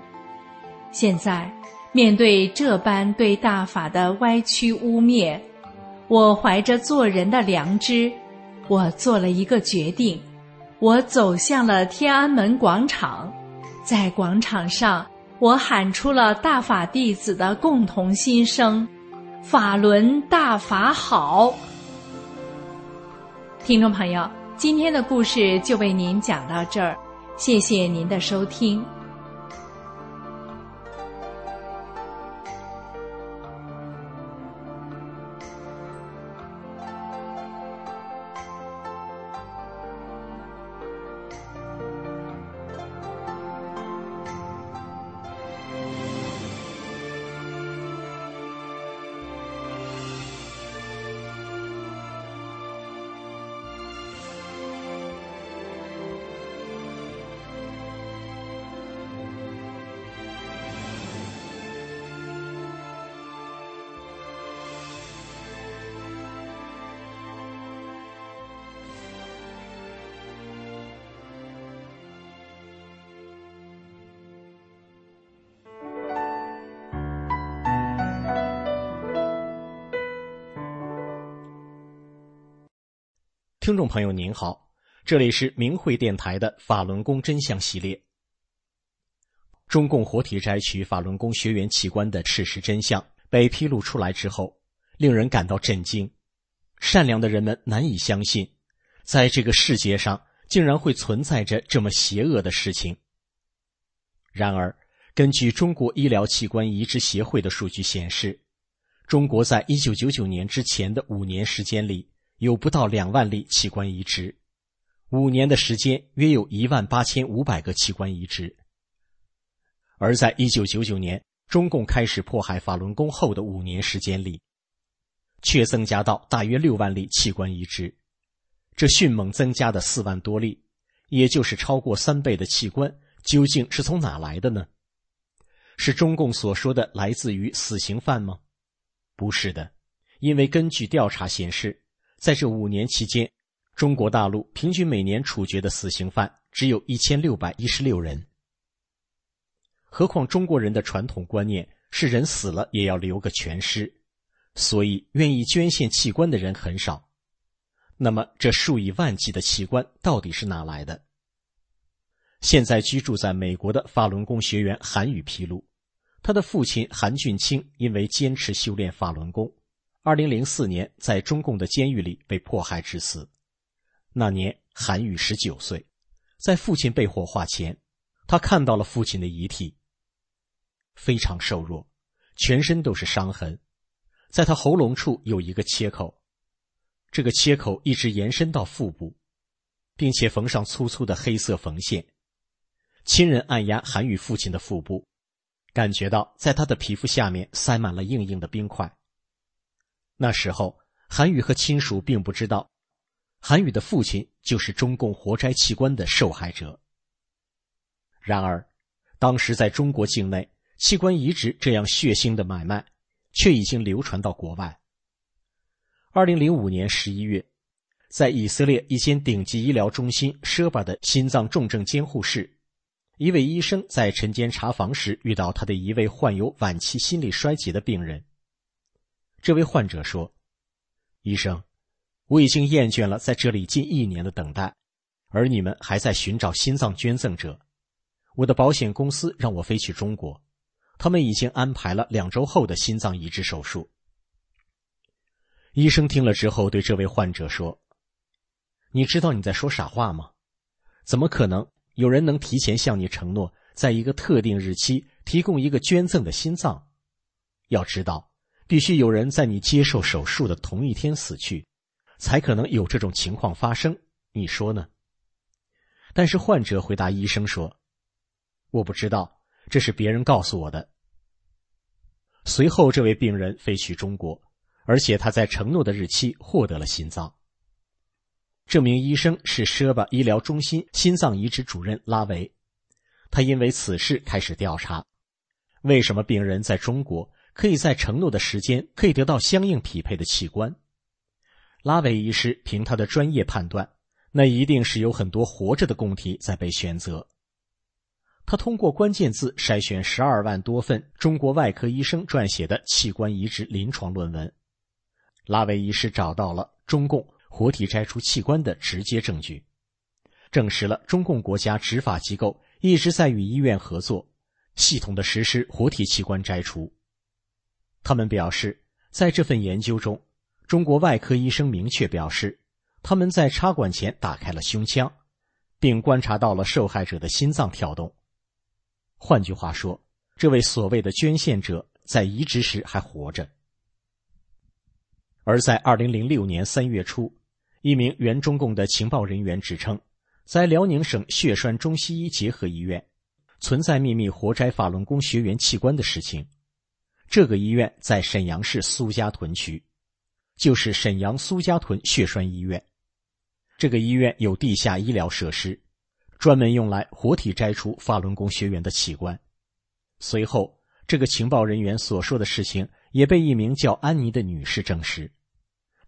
[0.90, 1.48] 现在
[1.92, 5.38] 面对这般对大法的歪曲污蔑，
[6.09, 8.11] 我怀着做人的良知，
[8.66, 10.20] 我做了一个决定。
[10.80, 13.32] 我走向了天安门广场，
[13.84, 15.07] 在广场上，
[15.38, 18.84] 我喊出了大法弟子的共同心声
[19.44, 21.55] ：“法轮大法好。”
[23.64, 24.28] 听众朋友，
[24.61, 26.94] 今天的故事就为您讲到这儿，
[27.38, 28.84] 谢谢您的收听。
[83.70, 84.68] 听众朋友您好，
[85.04, 88.02] 这里是明慧电台的法轮功真相系列。
[89.68, 94.52] 中共活体摘取法轮功学员器官的事实真相被披露出来之后，
[94.96, 96.12] 令人感到震惊。
[96.80, 98.50] 善良的人们难以相信，
[99.04, 102.96] 在这个世界上竟然会存在着这么邪恶的事情。
[104.32, 104.76] 然而，
[105.14, 108.40] 根据中国医疗器官移植协会的数据显示，
[109.06, 112.10] 中国在一九九九年之前的五年时间里。
[112.41, 114.34] 有不到两万例器官移植，
[115.11, 118.57] 五年的时间约有一万八千五百个器官移植。
[119.99, 124.41] 而在一九九九年中共开始迫害法轮功后的五年时间里，
[125.43, 127.95] 却增加到大约六万例器官移植，
[128.74, 130.64] 这迅猛增加的四万多例，
[131.11, 132.91] 也就是超过三倍的器官，
[133.22, 134.66] 究竟是从哪来的呢？
[135.76, 138.41] 是中共所说的来自于死刑犯吗？
[139.14, 139.70] 不是的，
[140.20, 141.79] 因为根据调查显示。
[142.20, 143.32] 在这五年期间，
[143.74, 148.26] 中国大陆平均每年处决的死刑犯只有一千六百一十六人。
[149.86, 153.90] 何况中国人的传统观念是人死了也要留个全尸，
[154.54, 157.08] 所以愿意捐献器官的人很少。
[157.96, 161.02] 那么，这数以万计的器官到底是哪来的？
[162.42, 165.66] 现在居住在美国的法轮功学员韩宇披露，
[166.22, 169.50] 他的父亲韩俊清因为坚持修炼法轮功。
[170.03, 173.28] 二零零四年，在中共的监狱里被迫害致死。
[174.14, 175.86] 那年，韩宇十九岁，
[176.38, 177.78] 在父亲被火化前，
[178.26, 179.76] 他看到了父亲的遗体，
[180.94, 181.86] 非常瘦弱，
[182.34, 183.61] 全身都是伤痕，
[184.30, 186.18] 在他喉咙处有一个切口，
[187.11, 189.14] 这个切口一直延伸到腹部，
[189.96, 192.07] 并且缝上粗粗的黑色缝线。
[193.05, 195.07] 亲人按压韩宇父亲的腹部，
[195.74, 198.96] 感觉到在他的皮肤下面塞满了硬硬的冰块。
[200.22, 202.70] 那时候，韩宇和亲属并不知道，
[203.40, 206.78] 韩宇的父亲就是中共活摘器官的受害者。
[208.20, 208.62] 然而，
[209.18, 210.46] 当时在中国境内，
[210.76, 212.84] 器官移植这样血腥的买卖，
[213.32, 214.78] 却已经流传到国外。
[216.10, 217.42] 二零零五年十一月，
[218.10, 222.58] 在以色列一间顶级医疗中心舍巴的心脏重症监护室，
[223.16, 228.22] 一位医生在晨间查房时遇到他的一位患有晚期心力衰竭的病人。
[229.43, 230.32] 这位患者说
[231.22, 231.62] ：“医生，
[232.26, 234.74] 我已经厌倦了在这里近一年的等待，
[235.28, 237.59] 而你们还在寻找心脏捐赠者。
[238.36, 240.41] 我的保险公司让我飞去中国，
[240.99, 243.91] 他们已经安排了两周后的心脏移植手术。
[245.72, 247.80] 医生听了之后，对这位患者说
[248.93, 250.30] ：“你知道你在说傻话吗？
[251.07, 256.88] 怎么可能有人能提前向你承诺，在一个特定日期提供一个捐赠的心脏？
[257.68, 258.29] 要知道，
[258.70, 261.66] 必须有人在你接受手术的同一天死去。”
[262.20, 263.98] 才可能有这种情况发生，
[264.32, 264.88] 你说呢？
[266.12, 267.78] 但是患者回答医生说
[268.70, 269.40] ：“我不知道，
[269.70, 270.90] 这是别人告诉我的。”
[272.44, 274.40] 随后，这位病人飞去中国，
[274.84, 277.34] 而且他在承诺的日期获得了心脏。
[278.66, 282.54] 这名医生是舍巴医疗中心心脏移植主任拉维，
[283.30, 285.06] 他因为此事开始调查：
[285.80, 290.74] 为什么病人在中国可以在承诺的时间可以得到相应匹配的器官？
[291.82, 293.88] 拉维医师凭他的专业判断，
[294.32, 297.26] 那一定是有很多活着的供体在被选择。
[298.46, 304.53] 他通过关键字筛选十二万多份中国外科医生撰写的器官移植临床论文，
[305.46, 309.64] 拉维医师找到了中共活体摘除器官的直接证据，
[310.51, 314.28] 证实了中共国家执法机构一直在与医院合作，
[314.74, 316.92] 系统的实施活体器官摘除。
[318.03, 318.80] 他们表示，
[319.11, 320.20] 在这份研究中。
[320.66, 322.61] 中国外科医生明确表示，
[323.03, 325.12] 他们在插管前打开了胸腔，
[325.80, 328.14] 并观察到了受害者的心脏跳动。
[329.16, 330.01] 换句话说，
[330.36, 333.48] 这位所谓的捐献者在移植时还活着。
[335.42, 337.36] 而在二零零六年三月初，
[337.82, 340.01] 一名原中共的情报人员指称，
[340.44, 343.05] 在辽宁省血栓中西医结合医院
[343.59, 346.46] 存在秘密活摘法轮功学员器官的事情。
[347.30, 349.82] 这个医院在沈阳市苏家屯区。
[350.56, 352.84] 就是沈阳苏家屯血栓医院，
[353.78, 355.80] 这个医院有地下医疗设施，
[356.38, 359.40] 专门用来活体摘除法轮功学员的器官。
[360.18, 365.32] 随后，这个情报人员所说的事情也被一名叫安妮的女士证实。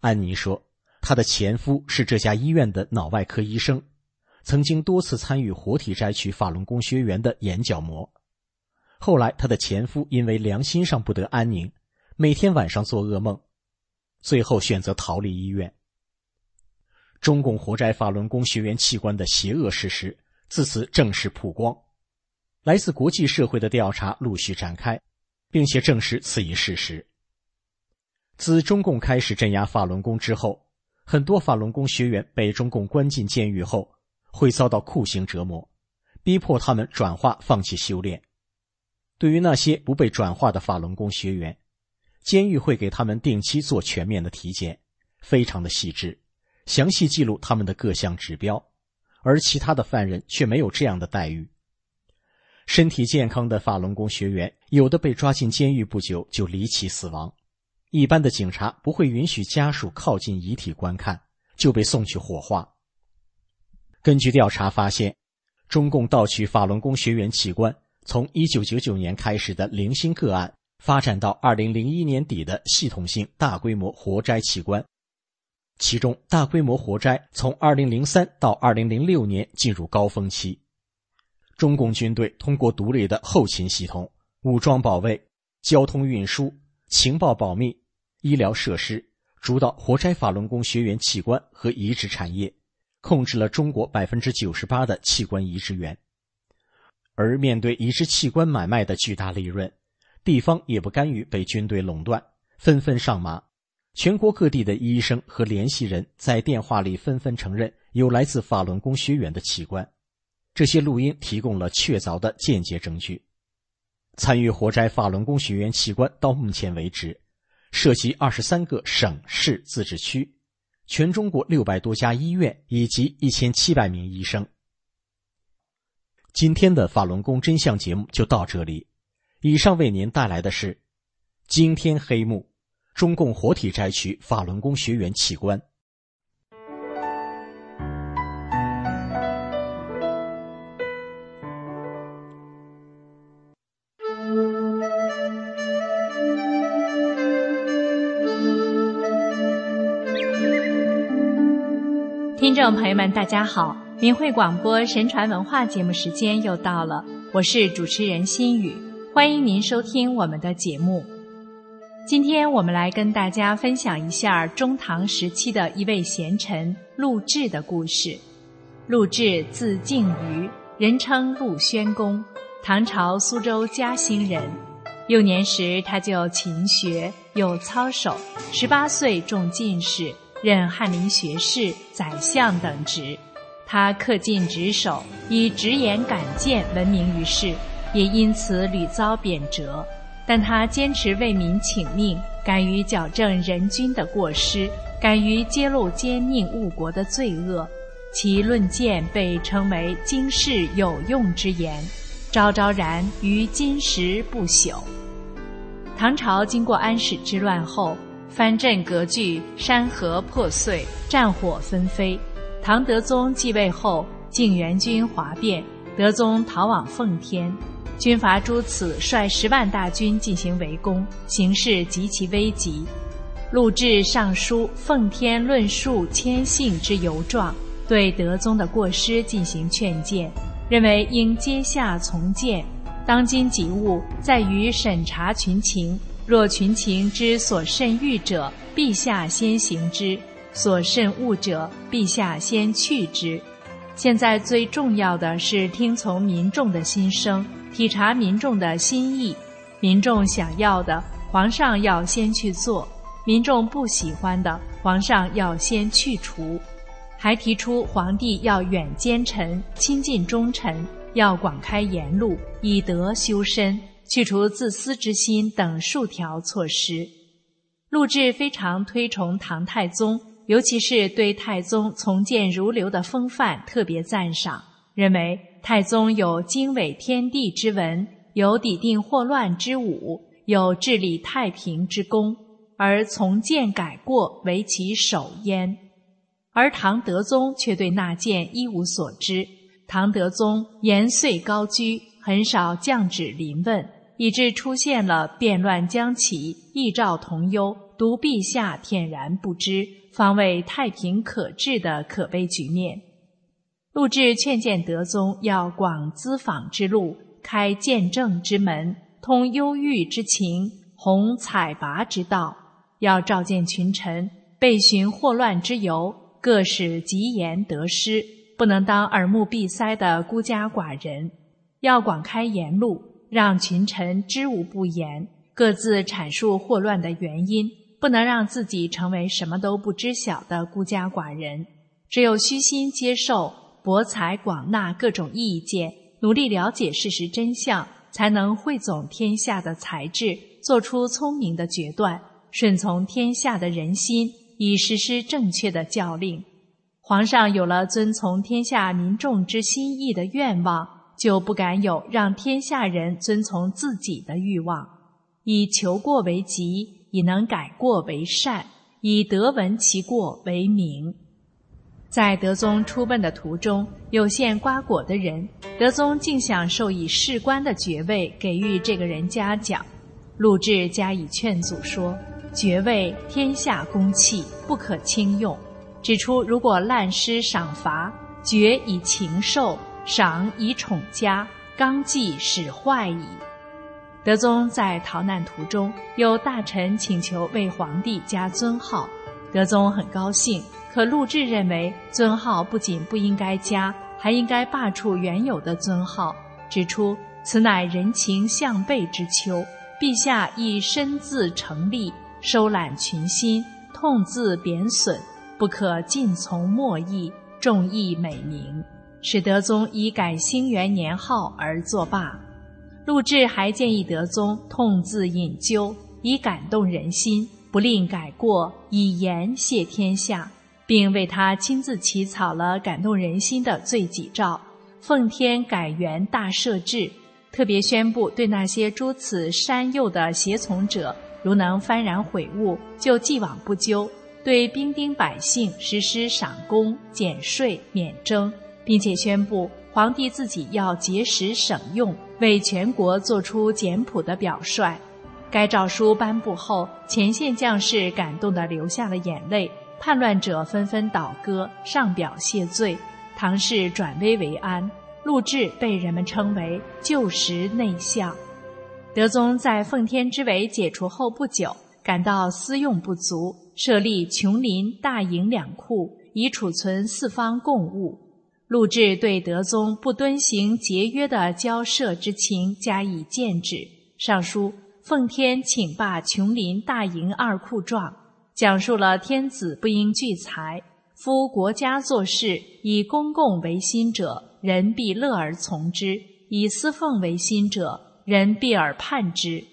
[0.01, 0.63] 安妮说，
[1.01, 3.81] 她的前夫是这家医院的脑外科医生，
[4.43, 8.07] 曾经多次参与活体摘取法轮功学员的眼角膜。
[9.05, 11.69] 后来，她的前夫因为良心上不得安宁，
[12.15, 13.37] 每天晚上做噩梦。
[14.21, 15.75] 最后选择逃离医院。
[17.19, 21.77] 中共活摘法轮功学员器官的邪恶事实自此正式曝光，
[22.63, 24.97] 来自国际社会的调查陆续展开，
[25.51, 27.05] 并且证实此一事实。
[28.37, 30.65] 自中共开始镇压法轮功之后，
[31.03, 33.93] 很多法轮功学员被中共关进监狱后，
[34.31, 35.69] 会遭到酷刑折磨，
[36.23, 38.23] 逼迫他们转化、放弃修炼。
[39.17, 41.57] 对于那些不被转化的法轮功学员，
[42.23, 44.79] 监狱会给他们定期做全面的体检，
[45.19, 46.19] 非常的细致，
[46.65, 48.63] 详细记录他们的各项指标，
[49.23, 51.49] 而其他的犯人却没有这样的待遇。
[52.65, 57.33] 身体健康的法轮功学员，有的被抓进监狱不久就离奇死亡，
[57.91, 61.21] 一般的警察不会允许家属靠近遗体观看，
[61.57, 62.73] 就被送去火化。
[64.01, 65.15] 根据调查发现，
[65.67, 67.75] 中共盗取法轮功学员器官，
[68.05, 70.53] 从一九九九年开始的零星个案。
[70.79, 74.83] 发展到二零零一年底的系统性大规模活摘器官，
[75.79, 80.59] 其中大规模活摘从二零零三到二零零六年进入高峰期。
[81.55, 85.25] 中共军队通过独立的后勤系统、武装保卫、
[85.61, 86.53] 交通运输、
[86.89, 87.73] 情报保密、
[88.19, 92.53] 医疗设施，主导活摘法轮功学员器官和移植产业，
[92.99, 95.97] 控制了中国百分之九十八的器官移植源。
[97.15, 99.71] 而面对移植器官买卖的巨大利润，
[100.23, 102.23] 地方也不甘于被军队垄断，
[102.57, 103.41] 纷纷上马。
[103.93, 109.87] 全国各地的医生和联系人在电话里纷纷承认有来自法轮功学员的器官。
[110.55, 113.21] 这些录音提供了确凿的间接证据。
[114.17, 117.19] 参与活摘法轮功学员器官到目前为止，
[117.71, 120.35] 涉及二十三个省市自治区，
[120.87, 124.47] 全中国六百多家医院以及一千七百名医生。
[126.33, 128.87] 今天的法轮功真相节目就到这里。
[129.41, 130.81] 以上为您带来的是
[131.47, 132.49] 惊天黑幕：
[132.95, 135.61] 中共活体摘取法轮功学员器官。
[152.39, 153.77] 听众朋友们，大家好！
[154.03, 158.75] 明慧广播神传文化节目时间又到了，我是主持人心雨。
[159.13, 161.05] 欢迎您收听我们的节目。
[162.05, 168.19] 今天我们来跟大家分享一下中唐时期的一位贤臣陆贽的故事。
[168.87, 172.21] 陆贽字敬瑜，人称陆宣公，
[172.61, 174.43] 唐朝苏州嘉兴人。
[175.07, 178.17] 幼年时他就勤学，又操守，
[178.51, 183.17] 十八岁中进士，任翰林学士、宰相等职。
[183.73, 187.51] 他恪尽职守，以直言敢谏闻名于世，
[187.91, 189.83] 也因此屡遭贬谪。
[190.27, 192.15] 但他坚持为民请命，
[192.45, 194.69] 敢于矫正人君的过失，
[195.01, 197.67] 敢于揭露奸佞误国的罪恶，
[198.13, 201.83] 其论谏被称为“经世有用之言”，
[202.29, 204.83] 昭昭然于今时不朽。
[205.97, 207.97] 唐朝经过安史之乱后，
[208.29, 212.19] 藩镇割据，山河破碎，战火纷飞。
[212.63, 215.61] 唐德宗继位后，靖元军哗变，
[215.97, 217.53] 德宗逃往奉天。
[217.99, 222.85] 军阀朱此率十万大军进行围攻，形势极其危急。
[223.51, 227.53] 陆贽上书奉天论述谦信之由状，
[227.85, 230.31] 对德宗的过失进行劝谏，
[230.69, 232.63] 认为应阶下从谏。
[233.05, 240.17] 当今急务在于审查群情，若群情之所甚欲者，陛下先行之；
[240.53, 243.41] 所甚恶者，陛下先去之。
[243.95, 247.45] 现在最重要的是听从民众的心声。
[247.73, 249.35] 体察民众的心意，
[249.79, 252.87] 民众想要的，皇上要先去做；
[253.25, 256.59] 民众不喜欢的，皇上要先去除。
[257.17, 267.07] 还提出皇帝要远奸臣，亲近忠臣，要广开言路，以德修身，去除自私之心等数条措施。
[267.89, 274.61] 陆贽非常推崇唐太宗，尤其是对太宗从谏如流的风范特别赞赏，
[274.93, 275.39] 认为。
[275.65, 282.35] 太宗有经纬天地之文，有抵定祸乱之武，有治理太平之功，
[282.75, 285.77] 而从谏改过为其首焉。
[286.51, 289.47] 而唐德宗却对纳谏一无所知。
[289.87, 293.87] 唐德宗严岁高居，很少降旨临问，
[294.17, 297.73] 以致出现了变乱将起，异兆同忧，
[298.03, 303.01] 独陛下恬然不知，方为太平可治的可悲局面。
[303.93, 312.53] 陆贽劝谏德宗要广咨访之路，开见证之门，通忧郁之情，弘采拔之道，
[312.99, 314.29] 要召见群臣，
[314.59, 318.21] 备询祸乱之由，各使吉言得失，
[318.57, 321.31] 不能当耳目闭塞的孤家寡人，
[321.79, 327.71] 要广开言路，让群臣知无不言，各自阐述祸乱的原因，
[328.03, 331.65] 不能让自己成为什么都不知晓的孤家寡人，
[332.09, 333.53] 只有虚心接受。
[333.81, 335.89] 博采广纳各种意见，
[336.19, 346.43] 努力了解事实真相，才能汇总天下的才智，做出聪明的决断，顺从天下的人心，以实施正确的教令。
[346.99, 350.85] 皇上有了遵从天下民众之心意的愿望，
[351.17, 354.85] 就不敢有让天下人遵从自己的欲望。
[355.45, 358.65] 以求过为急，以能改过为善，
[359.01, 361.13] 以德闻其过为明。
[362.09, 365.47] 在德宗出奔的途中，有献瓜果的人，
[365.77, 369.85] 德宗竟想授以士官的爵位给予这个人嘉奖。
[370.37, 372.17] 陆贽加以劝阻说
[372.51, 375.55] ：“爵位天下公器，不可轻用。”
[376.01, 378.11] 指出如果滥施赏罚，
[378.43, 381.47] 爵以禽兽，赏以宠家，
[381.77, 383.23] 纲纪使坏矣。
[384.23, 389.07] 德宗在逃难途中，有大臣请求为皇帝加尊号，
[389.51, 390.63] 德宗很高兴。
[390.93, 396.33] 可陆贽认为，尊号不仅不应该加，还应该罢黜原有的尊号，
[396.69, 399.65] 指出此乃人情向背之秋，
[399.99, 405.19] 陛下亦身自成立，收揽群心，痛自贬损，
[405.57, 408.81] 不可尽从莫议，重义美名，
[409.21, 412.39] 使德宗以改兴元年号而作罢。
[413.05, 420.49] 陆贽还建议德宗痛自引咎，以感动人心，不吝改过，以言谢天下。
[420.85, 424.59] 并为他亲自起草了感动人心的罪己诏，
[424.99, 427.09] 奉天改元大赦制，
[427.53, 434.05] 特别宣布对那些诸此山右的胁从者，如能幡然悔悟，就既往不咎；
[434.43, 438.51] 对兵丁百姓实施赏功、减税、免征，
[438.83, 444.97] 并且宣布皇帝自己要节食省用，为全国做出简朴的表率。
[445.51, 449.69] 该诏书颁布后，前线将士感动得流下了眼泪。
[449.99, 452.97] 叛乱者纷纷倒戈，上表谢罪。
[453.35, 454.89] 唐氏转危为安，
[455.23, 458.35] 陆贽被人们称为旧时内相。
[459.13, 461.73] 德宗在奉天之围解除后不久，
[462.03, 468.22] 感到私用不足，设立琼林、大营两库，以储存四方贡物。
[468.67, 473.77] 陆贽对德宗不敦行节约的交涉之情加以谏止，
[474.17, 478.15] 上书奉天请罢琼林、大营二库状，
[478.55, 480.81] 讲述了天子不应聚财，
[481.15, 486.15] 夫国家做事以公共为心者，人必乐而从之；
[486.49, 489.63] 以私奉为心者，人必而叛之。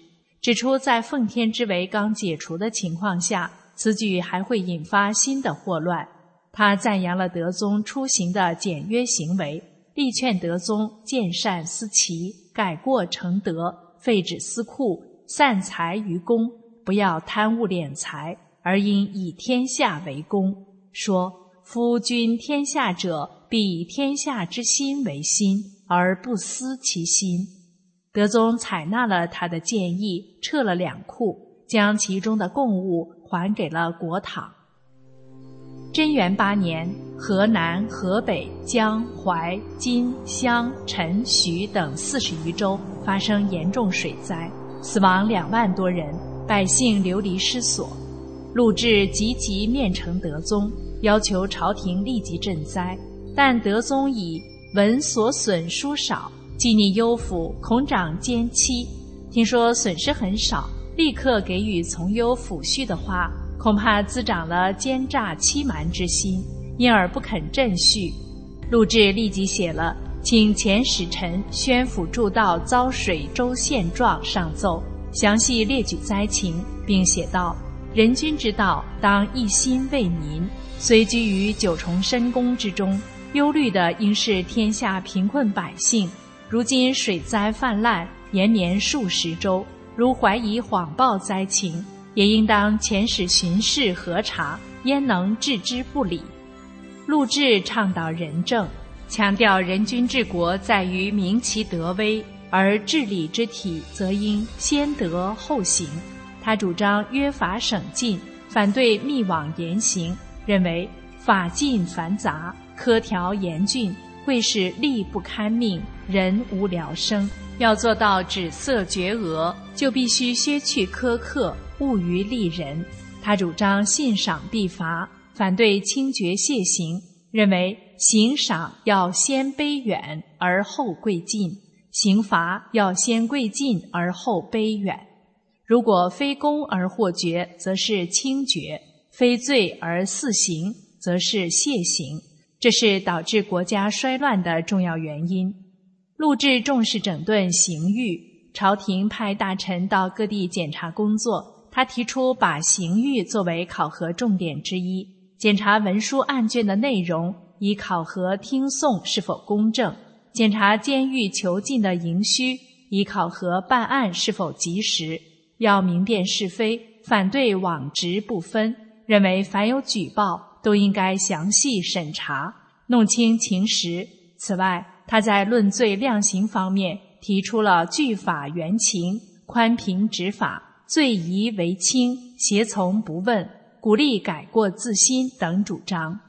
[0.41, 6.07] 指出，在奉天之围刚解除的情况下，此举还会引发新的祸乱。
[6.51, 16.49] 他赞扬了德宗出行的简约行为，力劝德宗见善思齐，改过成德，废止私库，散财于公，
[16.83, 20.53] 不要贪污敛财，而应以天下为公。
[20.91, 21.31] 说
[21.63, 27.47] ：“夫君天下者，必以天下之心为心，而不思其心。”
[28.11, 34.49] 德宗采纳了他的建议，撤了两库，将其中的贡物还给了国帑。
[35.93, 44.49] 贞元八年，河南、河北、江、淮、荆、襄、陈、徐等四十余州发生严重水灾，
[44.81, 46.07] 死亡两万多人，
[46.47, 47.89] 百姓流离失所。
[48.53, 50.71] 陆贽急急面呈德宗，
[51.01, 52.97] 要求朝廷立即赈灾，
[53.35, 54.41] 但德宗以
[54.73, 56.31] 闻所损殊少。
[56.55, 58.87] 既逆幽府，恐长奸妻。
[59.29, 63.29] 听说损失很少，立刻给予从优抚恤的话，
[63.61, 66.43] 恐怕滋长了奸诈欺瞒之心，
[66.79, 68.11] 因而不肯振恤。
[68.71, 74.81] 陆贽立即写了请前使臣宣抚诸道遭水州现状上奏，
[75.13, 76.55] 详细列举灾情，
[76.87, 77.55] 并写道
[77.93, 80.41] ：“人君之道，当一心为民。
[80.79, 82.99] 虽居于九重深宫之中，
[83.33, 86.09] 忧虑的应是天下贫困百姓。”
[86.49, 89.63] 如今水灾泛滥，延绵数十周，
[89.95, 96.21] 如怀疑谎报灾情，也应当遣使巡视核查，焉能置之不理？
[97.05, 98.67] 陆贽倡导仁政，
[99.07, 105.87] 强调人君治国在于明其德威，而治理之体则应先德后行。
[106.41, 110.89] 他主张约法省禁，反对密网严刑，认为
[111.19, 113.95] 法禁繁杂，苛条严峻。
[114.23, 117.27] 会使吏不堪命，人无聊生。
[117.57, 122.85] 要做到止色绝讹，就必须削去苛刻，务于利人。
[123.21, 126.99] 他主张信赏必罚，反对轻绝谢刑，
[127.31, 131.51] 认为刑赏要先卑远而后贵近，
[131.91, 134.97] 刑罚要先贵近而后卑远。
[135.65, 138.79] 如果非功而获决，则是轻绝；
[139.11, 142.19] 非罪而肆行，则是谢刑。
[142.59, 145.53] 这是导致国家衰乱的重要原因。
[146.17, 148.19] 陆贽重视整顿刑狱，
[148.53, 155.07] 朝廷派大臣到各地检查工作，他提出把刑狱作为考核重点之一，
[155.37, 159.91] 检查文书案卷的内容，以考核听讼是否公正；
[160.33, 162.59] 检查监狱囚禁的营需，
[162.89, 165.19] 以考核办案是否及时。
[165.57, 170.49] 要明辨是非，反对枉直不分，认为凡有举报。
[170.63, 172.53] 都应该详细审查，
[172.85, 174.07] 弄清情实。
[174.37, 180.61] 此外，他在论罪量刑方面提出了据法原情、宽平执法、
[180.91, 186.19] 罪疑为轻、胁从不问、鼓励改过自新等主张。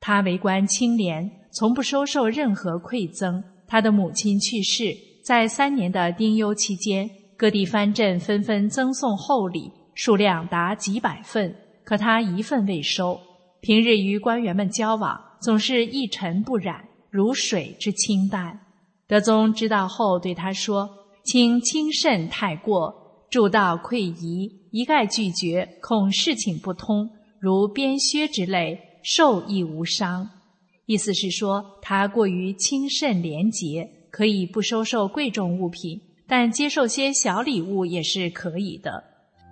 [0.00, 3.44] 他为官清廉，从不收受任何馈赠。
[3.66, 7.06] 他的母亲去世，在三年的丁忧期间，
[7.36, 11.54] 各地藩镇纷纷赠送厚礼，数量达几百份，
[11.84, 13.20] 可他一份未收。
[13.60, 18.58] 平日与官员们交往，总是一尘不染，如水之清淡。
[19.06, 20.88] 德宗知道后，对他说
[21.26, 30.28] ：“卿轻慎太过，助道溃疑，一概拒绝，恐事情不通，如鞭削之类，受亦无伤。”
[30.86, 39.04] 意思是说，他过于轻慎廉洁，可以不收受贵重物品，但接受些小礼物也是可以的。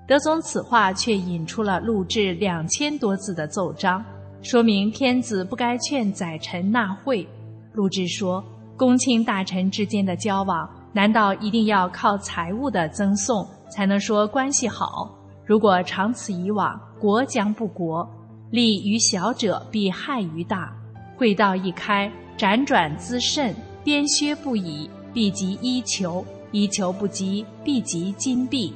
[0.09, 4.03] 德宗此话却引出了录制两千多字的奏章，
[4.41, 7.29] 说明天子不该劝宰臣纳贿。
[7.74, 8.43] 录制说，
[8.74, 15.14] 公卿大臣之间的交往，难道一定要靠财物的赠送才能说关系好？
[15.44, 18.08] 如果长此以往，国将不国，
[18.50, 20.72] 利于小者必害于大。
[21.16, 28.72] 会道一开，辗转滋甚，边削不已，必及衣裘；衣裘不及，必及金币。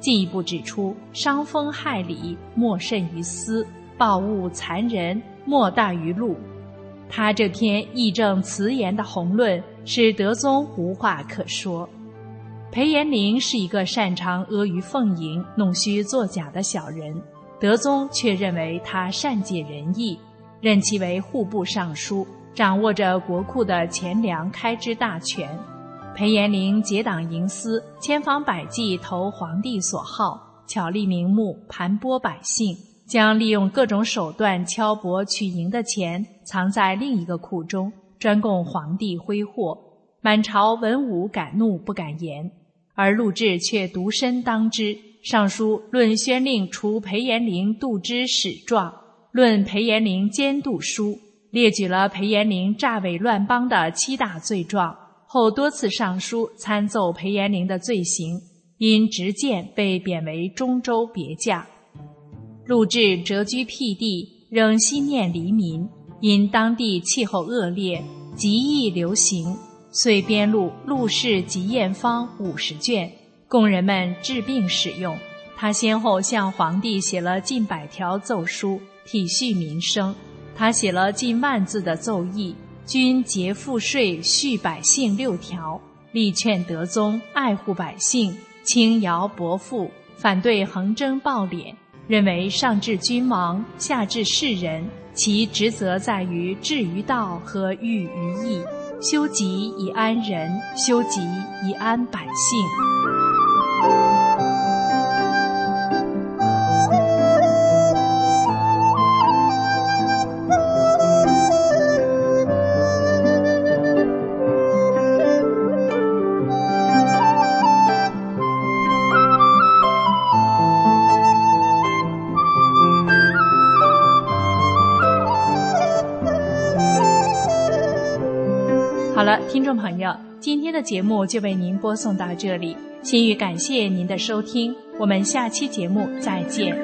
[0.00, 3.64] 进一步指出，伤风害理，莫甚于私；
[3.98, 6.36] 暴物残人，莫大于禄。
[7.08, 11.88] 他这篇义正辞严的宏论，使德宗无话可说。
[12.74, 17.22] 裴延龄是一个擅长阿谀奉迎、弄虚作假的小人，
[17.60, 20.18] 德宗却认为他善解人意，
[20.60, 25.56] 任其为户部尚书，掌握着国库的钱粮开支大权。
[26.16, 39.78] 裴延龄结党营私，千方百计投皇帝所好，巧立名目盘剥百姓，将利用各种手段敲薄取赢的钱藏在另一个库中，专供皇帝挥霍。
[40.20, 42.50] 满朝文武敢怒不敢言，
[42.94, 44.96] 而陆贽却独身当之。
[45.22, 48.92] 上书论宣令除裴延龄度之史状，
[49.32, 51.18] 论裴延龄监督书，
[51.50, 54.94] 列举了裴延龄诈伪乱邦的七大罪状。
[55.26, 58.38] 后多次上书参奏裴延龄的罪行，
[58.76, 61.66] 因执剑被贬为中州别驾。
[62.66, 65.88] 陆贽谪居僻地，仍心念黎民，
[66.20, 68.04] 因当地气候恶劣，
[68.36, 69.56] 极易流行，
[69.96, 73.08] 遂编录《陆氏集验方》五十卷，
[73.46, 75.16] 供人们治病使用。
[75.56, 80.12] 他先后向皇帝写了近百条奏书，体恤民生。
[80.56, 82.56] 他写了近万字的奏议。
[82.84, 85.80] 均节赋税恤百姓六条，
[86.10, 91.72] 力劝德宗爱护百姓，轻徭薄赋，反对横征暴敛，
[92.08, 94.84] 认为上至君王，下至士人，
[95.14, 98.60] 其职责在于治于道和育于义，
[99.04, 101.20] 修己以安人，修己
[101.68, 103.43] 以安百姓。
[129.64, 132.76] 听众朋友，今天的节目就为您播送到这里。
[133.02, 136.83] 心语感谢您的收听，我们下期节目再见。